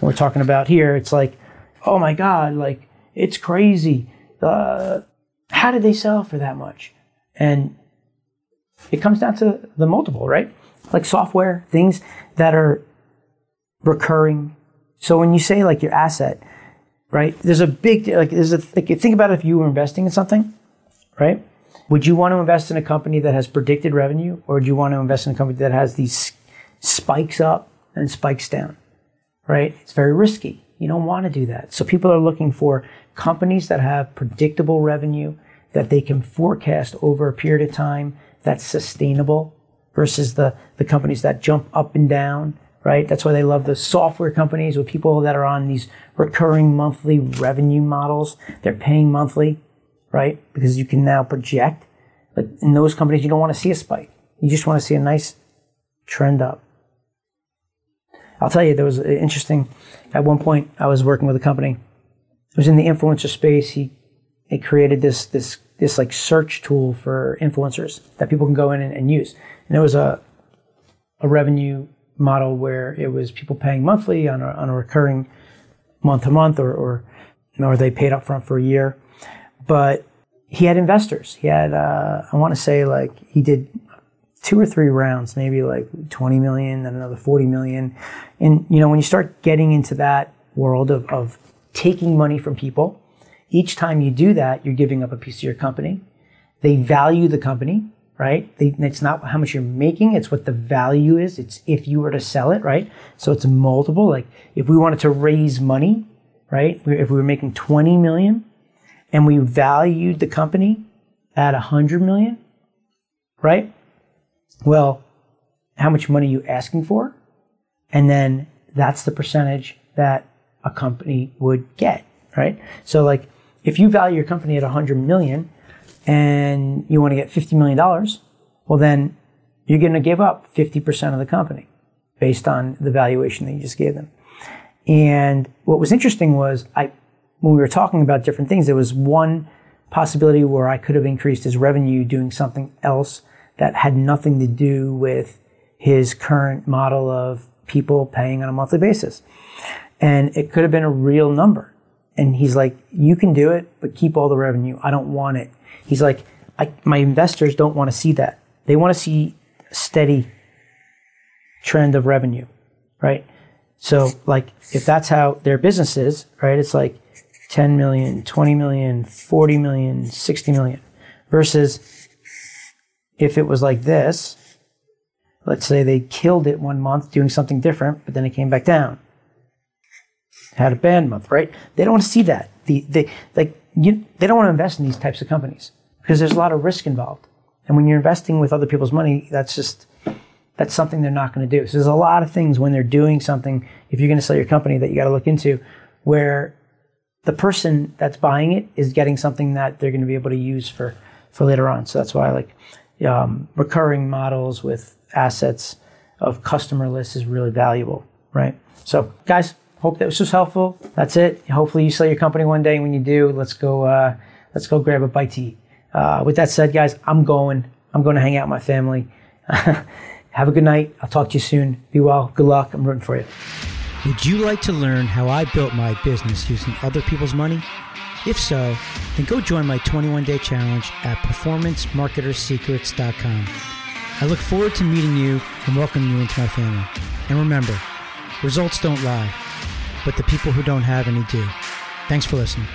we're 0.00 0.12
talking 0.12 0.42
about 0.42 0.66
here, 0.66 0.96
it's 0.96 1.12
like, 1.12 1.38
oh 1.84 1.98
my 1.98 2.14
God, 2.14 2.54
like 2.54 2.85
it's 3.16 3.38
crazy. 3.38 4.08
Uh, 4.40 5.00
how 5.50 5.72
did 5.72 5.82
they 5.82 5.94
sell 5.94 6.22
for 6.22 6.38
that 6.38 6.56
much? 6.56 6.92
And 7.34 7.76
it 8.92 8.98
comes 8.98 9.18
down 9.18 9.34
to 9.36 9.68
the 9.76 9.86
multiple, 9.86 10.28
right? 10.28 10.54
Like 10.92 11.04
software, 11.04 11.64
things 11.70 12.02
that 12.36 12.54
are 12.54 12.82
recurring. 13.82 14.54
So 14.98 15.18
when 15.18 15.32
you 15.32 15.40
say 15.40 15.64
like 15.64 15.82
your 15.82 15.92
asset, 15.92 16.40
right? 17.10 17.36
There's 17.40 17.60
a 17.60 17.66
big 17.66 18.06
like 18.08 18.30
there's 18.30 18.52
a 18.52 18.62
like 18.76 18.86
think 18.86 19.14
about 19.14 19.30
if 19.32 19.44
you 19.44 19.58
were 19.58 19.66
investing 19.66 20.04
in 20.04 20.10
something, 20.10 20.54
right? 21.18 21.42
Would 21.88 22.06
you 22.06 22.16
want 22.16 22.32
to 22.32 22.36
invest 22.36 22.70
in 22.70 22.76
a 22.76 22.82
company 22.82 23.20
that 23.20 23.32
has 23.32 23.46
predicted 23.46 23.94
revenue, 23.94 24.42
or 24.46 24.60
do 24.60 24.66
you 24.66 24.76
want 24.76 24.92
to 24.92 24.98
invest 24.98 25.26
in 25.26 25.32
a 25.32 25.36
company 25.36 25.58
that 25.58 25.72
has 25.72 25.94
these 25.94 26.32
spikes 26.80 27.40
up 27.40 27.68
and 27.94 28.10
spikes 28.10 28.48
down? 28.48 28.76
Right? 29.46 29.76
It's 29.82 29.92
very 29.92 30.12
risky. 30.12 30.64
You 30.78 30.88
don't 30.88 31.04
want 31.04 31.24
to 31.24 31.30
do 31.30 31.46
that. 31.46 31.72
So 31.72 31.84
people 31.84 32.12
are 32.12 32.18
looking 32.18 32.52
for 32.52 32.84
companies 33.16 33.68
that 33.68 33.80
have 33.80 34.14
predictable 34.14 34.80
revenue 34.80 35.34
that 35.72 35.90
they 35.90 36.00
can 36.00 36.22
forecast 36.22 36.94
over 37.02 37.28
a 37.28 37.32
period 37.32 37.68
of 37.68 37.74
time 37.74 38.16
that's 38.42 38.64
sustainable 38.64 39.54
versus 39.94 40.34
the, 40.34 40.54
the 40.76 40.84
companies 40.84 41.22
that 41.22 41.42
jump 41.42 41.66
up 41.72 41.94
and 41.94 42.08
down, 42.08 42.56
right? 42.84 43.08
That's 43.08 43.24
why 43.24 43.32
they 43.32 43.42
love 43.42 43.64
the 43.64 43.74
software 43.74 44.30
companies 44.30 44.76
with 44.76 44.86
people 44.86 45.20
that 45.22 45.34
are 45.34 45.44
on 45.44 45.66
these 45.66 45.88
recurring 46.16 46.76
monthly 46.76 47.18
revenue 47.18 47.82
models. 47.82 48.36
They're 48.62 48.74
paying 48.74 49.10
monthly, 49.10 49.58
right? 50.12 50.40
Because 50.52 50.78
you 50.78 50.84
can 50.84 51.04
now 51.04 51.24
project. 51.24 51.84
But 52.34 52.46
in 52.60 52.74
those 52.74 52.94
companies, 52.94 53.24
you 53.24 53.30
don't 53.30 53.40
want 53.40 53.54
to 53.54 53.58
see 53.58 53.70
a 53.70 53.74
spike. 53.74 54.10
You 54.40 54.50
just 54.50 54.66
want 54.66 54.78
to 54.80 54.86
see 54.86 54.94
a 54.94 55.00
nice 55.00 55.36
trend 56.04 56.42
up. 56.42 56.62
I'll 58.40 58.50
tell 58.50 58.62
you, 58.62 58.74
there 58.74 58.84
was 58.84 58.98
an 58.98 59.16
interesting. 59.16 59.68
At 60.12 60.24
one 60.24 60.38
point, 60.38 60.70
I 60.78 60.86
was 60.86 61.02
working 61.02 61.26
with 61.26 61.36
a 61.36 61.40
company. 61.40 61.78
Was 62.56 62.68
in 62.68 62.76
the 62.76 62.86
influencer 62.86 63.28
space. 63.28 63.70
He, 63.70 63.92
he 64.48 64.58
created 64.58 65.02
this 65.02 65.26
this 65.26 65.58
this 65.78 65.98
like 65.98 66.12
search 66.12 66.62
tool 66.62 66.94
for 66.94 67.36
influencers 67.40 68.00
that 68.16 68.30
people 68.30 68.46
can 68.46 68.54
go 68.54 68.70
in 68.70 68.80
and, 68.80 68.94
and 68.94 69.10
use. 69.10 69.34
And 69.68 69.76
it 69.76 69.80
was 69.80 69.94
a 69.94 70.20
a 71.20 71.28
revenue 71.28 71.86
model 72.18 72.56
where 72.56 72.94
it 72.94 73.12
was 73.12 73.30
people 73.30 73.56
paying 73.56 73.84
monthly 73.84 74.28
on 74.28 74.40
a, 74.42 74.46
on 74.52 74.68
a 74.68 74.74
recurring 74.74 75.28
month 76.02 76.24
to 76.24 76.30
month 76.30 76.58
or, 76.58 76.72
or 76.72 77.04
or 77.58 77.76
they 77.76 77.90
paid 77.90 78.12
up 78.12 78.22
front 78.22 78.44
for 78.44 78.58
a 78.58 78.62
year. 78.62 78.96
But 79.66 80.06
he 80.48 80.66
had 80.66 80.76
investors. 80.76 81.34
He 81.34 81.48
had 81.48 81.72
uh, 81.72 82.22
I 82.32 82.36
want 82.36 82.54
to 82.54 82.60
say 82.60 82.84
like 82.84 83.12
he 83.28 83.42
did 83.42 83.68
two 84.42 84.60
or 84.60 84.66
three 84.66 84.88
rounds, 84.88 85.36
maybe 85.36 85.62
like 85.62 85.88
20 86.08 86.38
million, 86.38 86.84
then 86.84 86.94
another 86.94 87.16
40 87.16 87.46
million. 87.46 87.96
And 88.38 88.64
you 88.70 88.78
know, 88.78 88.88
when 88.88 88.98
you 88.98 89.02
start 89.02 89.42
getting 89.42 89.72
into 89.72 89.94
that 89.96 90.32
world 90.54 90.90
of, 90.90 91.04
of 91.06 91.38
taking 91.76 92.16
money 92.16 92.38
from 92.38 92.56
people 92.56 93.00
each 93.50 93.76
time 93.76 94.00
you 94.00 94.10
do 94.10 94.34
that, 94.34 94.64
you're 94.64 94.74
giving 94.74 95.02
up 95.02 95.12
a 95.12 95.16
piece 95.16 95.38
of 95.38 95.42
your 95.44 95.54
company. 95.54 96.00
They 96.62 96.76
value 96.76 97.28
the 97.28 97.38
company, 97.38 97.84
right? 98.18 98.56
They, 98.58 98.74
it's 98.78 99.02
not 99.02 99.22
how 99.28 99.38
much 99.38 99.54
you're 99.54 99.62
making, 99.62 100.14
it's 100.14 100.30
what 100.30 100.46
the 100.46 100.52
value 100.52 101.16
is. 101.16 101.38
It's 101.38 101.62
if 101.66 101.86
you 101.86 102.00
were 102.00 102.10
to 102.10 102.20
sell 102.20 102.50
it, 102.50 102.62
right? 102.62 102.90
So 103.16 103.30
it's 103.32 103.46
multiple. 103.46 104.08
Like 104.08 104.26
if 104.54 104.68
we 104.68 104.76
wanted 104.76 104.98
to 105.00 105.10
raise 105.10 105.60
money, 105.60 106.06
right? 106.50 106.80
If 106.86 107.10
we 107.10 107.16
were 107.16 107.22
making 107.22 107.54
20 107.54 107.96
million 107.98 108.44
and 109.12 109.26
we 109.26 109.38
valued 109.38 110.18
the 110.18 110.26
company 110.26 110.84
at 111.36 111.52
100 111.52 112.02
million, 112.02 112.38
right? 113.42 113.72
Well, 114.64 115.04
how 115.76 115.90
much 115.90 116.08
money 116.08 116.26
are 116.26 116.30
you 116.30 116.44
asking 116.46 116.84
for? 116.84 117.14
And 117.90 118.10
then 118.10 118.48
that's 118.74 119.04
the 119.04 119.12
percentage 119.12 119.78
that 119.94 120.26
a 120.66 120.70
company 120.70 121.32
would 121.38 121.64
get, 121.76 122.04
right? 122.36 122.60
So 122.84 123.04
like 123.04 123.30
if 123.64 123.78
you 123.78 123.88
value 123.88 124.16
your 124.16 124.24
company 124.24 124.56
at 124.56 124.62
100 124.62 124.96
million 124.96 125.50
and 126.06 126.84
you 126.88 127.00
want 127.00 127.12
to 127.12 127.16
get 127.16 127.30
50 127.30 127.56
million 127.56 127.78
dollars, 127.78 128.20
well 128.66 128.78
then 128.78 129.16
you're 129.66 129.78
going 129.78 129.94
to 129.94 130.00
give 130.00 130.20
up 130.20 130.52
50% 130.54 131.12
of 131.12 131.18
the 131.18 131.26
company 131.26 131.68
based 132.20 132.46
on 132.46 132.76
the 132.80 132.90
valuation 132.90 133.46
that 133.46 133.52
you 133.52 133.60
just 133.60 133.78
gave 133.78 133.94
them. 133.94 134.10
And 134.86 135.52
what 135.64 135.78
was 135.78 135.92
interesting 135.92 136.34
was 136.34 136.66
I 136.76 136.92
when 137.40 137.54
we 137.54 137.60
were 137.60 137.68
talking 137.68 138.02
about 138.02 138.24
different 138.24 138.48
things, 138.48 138.66
there 138.66 138.74
was 138.74 138.92
one 138.92 139.48
possibility 139.90 140.42
where 140.42 140.68
I 140.68 140.78
could 140.78 140.94
have 140.94 141.04
increased 141.04 141.44
his 141.44 141.56
revenue 141.56 142.04
doing 142.04 142.30
something 142.30 142.72
else 142.82 143.22
that 143.58 143.74
had 143.74 143.96
nothing 143.96 144.38
to 144.40 144.46
do 144.46 144.92
with 144.94 145.38
his 145.78 146.14
current 146.14 146.66
model 146.66 147.10
of 147.10 147.46
people 147.66 148.06
paying 148.06 148.42
on 148.42 148.48
a 148.48 148.52
monthly 148.52 148.78
basis. 148.78 149.22
And 150.00 150.36
it 150.36 150.52
could 150.52 150.62
have 150.62 150.70
been 150.70 150.82
a 150.82 150.90
real 150.90 151.30
number. 151.30 151.72
And 152.16 152.36
he's 152.36 152.56
like, 152.56 152.76
you 152.90 153.16
can 153.16 153.32
do 153.32 153.50
it, 153.50 153.70
but 153.80 153.94
keep 153.94 154.16
all 154.16 154.28
the 154.28 154.36
revenue. 154.36 154.78
I 154.82 154.90
don't 154.90 155.12
want 155.12 155.36
it. 155.36 155.50
He's 155.84 156.02
like, 156.02 156.24
my 156.84 156.96
investors 156.98 157.54
don't 157.54 157.76
want 157.76 157.90
to 157.90 157.96
see 157.96 158.12
that. 158.12 158.40
They 158.66 158.76
want 158.76 158.94
to 158.94 158.98
see 158.98 159.34
a 159.70 159.74
steady 159.74 160.30
trend 161.62 161.94
of 161.94 162.06
revenue, 162.06 162.46
right? 163.02 163.26
So 163.78 164.10
like, 164.24 164.48
if 164.72 164.86
that's 164.86 165.08
how 165.08 165.40
their 165.42 165.58
business 165.58 165.96
is, 165.96 166.26
right? 166.40 166.58
It's 166.58 166.74
like 166.74 166.98
10 167.50 167.76
million, 167.76 168.22
20 168.22 168.54
million, 168.54 169.04
40 169.04 169.58
million, 169.58 170.06
60 170.06 170.52
million 170.52 170.80
versus 171.30 172.08
if 173.18 173.36
it 173.36 173.46
was 173.46 173.62
like 173.62 173.82
this, 173.82 174.58
let's 175.44 175.66
say 175.66 175.82
they 175.82 176.00
killed 176.00 176.46
it 176.46 176.60
one 176.60 176.80
month 176.80 177.10
doing 177.10 177.28
something 177.28 177.60
different, 177.60 178.04
but 178.04 178.14
then 178.14 178.24
it 178.24 178.30
came 178.30 178.48
back 178.48 178.64
down 178.64 178.98
had 180.56 180.72
a 180.72 180.76
bad 180.76 181.08
month, 181.08 181.30
right? 181.30 181.52
They 181.76 181.84
don't 181.84 181.92
want 181.92 182.02
to 182.02 182.08
see 182.08 182.22
that. 182.22 182.50
The, 182.64 182.80
they, 182.88 183.10
like, 183.34 183.60
you, 183.76 184.04
they 184.18 184.26
don't 184.26 184.36
want 184.36 184.46
to 184.46 184.50
invest 184.50 184.78
in 184.78 184.86
these 184.86 184.96
types 184.96 185.20
of 185.20 185.28
companies 185.28 185.72
because 186.00 186.18
there's 186.18 186.32
a 186.32 186.38
lot 186.38 186.50
of 186.52 186.64
risk 186.64 186.86
involved. 186.86 187.26
And 187.68 187.76
when 187.76 187.86
you're 187.86 187.98
investing 187.98 188.40
with 188.40 188.52
other 188.52 188.66
people's 188.66 188.92
money, 188.92 189.28
that's 189.30 189.54
just, 189.54 189.86
that's 190.56 190.72
something 190.72 191.02
they're 191.02 191.10
not 191.10 191.34
going 191.34 191.48
to 191.48 191.60
do. 191.60 191.66
So 191.66 191.76
there's 191.76 191.86
a 191.86 191.94
lot 191.94 192.22
of 192.22 192.30
things 192.30 192.58
when 192.58 192.72
they're 192.72 192.82
doing 192.82 193.20
something, 193.20 193.68
if 193.90 194.00
you're 194.00 194.08
going 194.08 194.18
to 194.18 194.24
sell 194.24 194.36
your 194.36 194.46
company 194.46 194.78
that 194.78 194.88
you 194.88 194.96
got 194.96 195.04
to 195.04 195.10
look 195.10 195.26
into 195.26 195.60
where 196.04 196.54
the 197.24 197.32
person 197.32 197.94
that's 197.98 198.16
buying 198.16 198.52
it 198.52 198.66
is 198.76 198.92
getting 198.92 199.16
something 199.16 199.54
that 199.54 199.78
they're 199.78 199.90
going 199.90 200.00
to 200.00 200.06
be 200.06 200.14
able 200.14 200.30
to 200.30 200.36
use 200.36 200.68
for, 200.68 200.94
for 201.32 201.44
later 201.44 201.68
on. 201.68 201.84
So 201.84 201.98
that's 201.98 202.14
why 202.14 202.28
I 202.28 202.32
like 202.32 202.54
um, 203.06 203.48
recurring 203.56 204.08
models 204.08 204.64
with 204.64 204.96
assets 205.12 205.76
of 206.18 206.42
customer 206.42 206.88
lists 206.88 207.14
is 207.14 207.26
really 207.26 207.50
valuable, 207.50 208.06
right? 208.32 208.58
So 208.84 209.12
guys, 209.26 209.54
hope 209.86 209.98
that 209.98 210.06
was 210.06 210.18
just 210.18 210.32
helpful. 210.32 210.76
That's 210.96 211.16
it. 211.16 211.48
Hopefully 211.48 211.84
you 211.84 211.90
sell 211.90 212.08
your 212.08 212.16
company 212.16 212.44
one 212.44 212.64
day. 212.64 212.80
When 212.80 212.92
you 212.92 212.98
do, 212.98 213.30
let's 213.30 213.52
go, 213.52 213.84
uh, 213.84 214.16
let's 214.52 214.66
go 214.66 214.80
grab 214.80 215.02
a 215.02 215.06
bite 215.06 215.30
to 215.32 215.42
eat. 215.42 215.58
Uh, 215.94 216.24
with 216.26 216.34
that 216.36 216.50
said, 216.50 216.72
guys, 216.72 216.98
I'm 217.04 217.22
going. 217.24 217.64
I'm 217.94 218.02
going 218.02 218.16
to 218.16 218.20
hang 218.20 218.36
out 218.36 218.46
with 218.46 218.50
my 218.50 218.58
family. 218.58 219.06
Have 219.48 220.48
a 220.48 220.50
good 220.50 220.64
night. 220.64 220.92
I'll 221.00 221.08
talk 221.08 221.28
to 221.30 221.34
you 221.34 221.40
soon. 221.40 221.80
Be 221.92 222.00
well. 222.00 222.32
Good 222.34 222.46
luck. 222.46 222.74
I'm 222.74 222.82
rooting 222.84 223.00
for 223.00 223.16
you. 223.16 223.24
Would 224.06 224.26
you 224.26 224.38
like 224.38 224.60
to 224.62 224.72
learn 224.72 225.06
how 225.06 225.28
I 225.28 225.44
built 225.44 225.72
my 225.72 225.96
business 226.02 226.50
using 226.50 226.74
other 226.82 227.00
people's 227.02 227.32
money? 227.32 227.62
If 228.26 228.40
so, 228.40 228.76
then 229.16 229.26
go 229.26 229.40
join 229.40 229.66
my 229.66 229.78
21 229.78 230.24
day 230.24 230.38
challenge 230.38 230.90
at 231.04 231.18
performancemarketersecrets.com. 231.18 233.46
I 234.20 234.26
look 234.26 234.40
forward 234.40 234.74
to 234.74 234.84
meeting 234.84 235.16
you 235.16 235.40
and 235.66 235.76
welcoming 235.76 236.10
you 236.10 236.18
into 236.18 236.40
my 236.40 236.48
family. 236.48 236.84
And 237.28 237.38
remember, 237.38 237.78
results 238.42 238.80
don't 238.80 239.00
lie 239.04 239.32
but 240.06 240.16
the 240.16 240.22
people 240.22 240.52
who 240.52 240.62
don't 240.62 240.82
have 240.82 241.08
any 241.08 241.24
do. 241.24 241.46
Thanks 242.08 242.24
for 242.24 242.36
listening. 242.36 242.68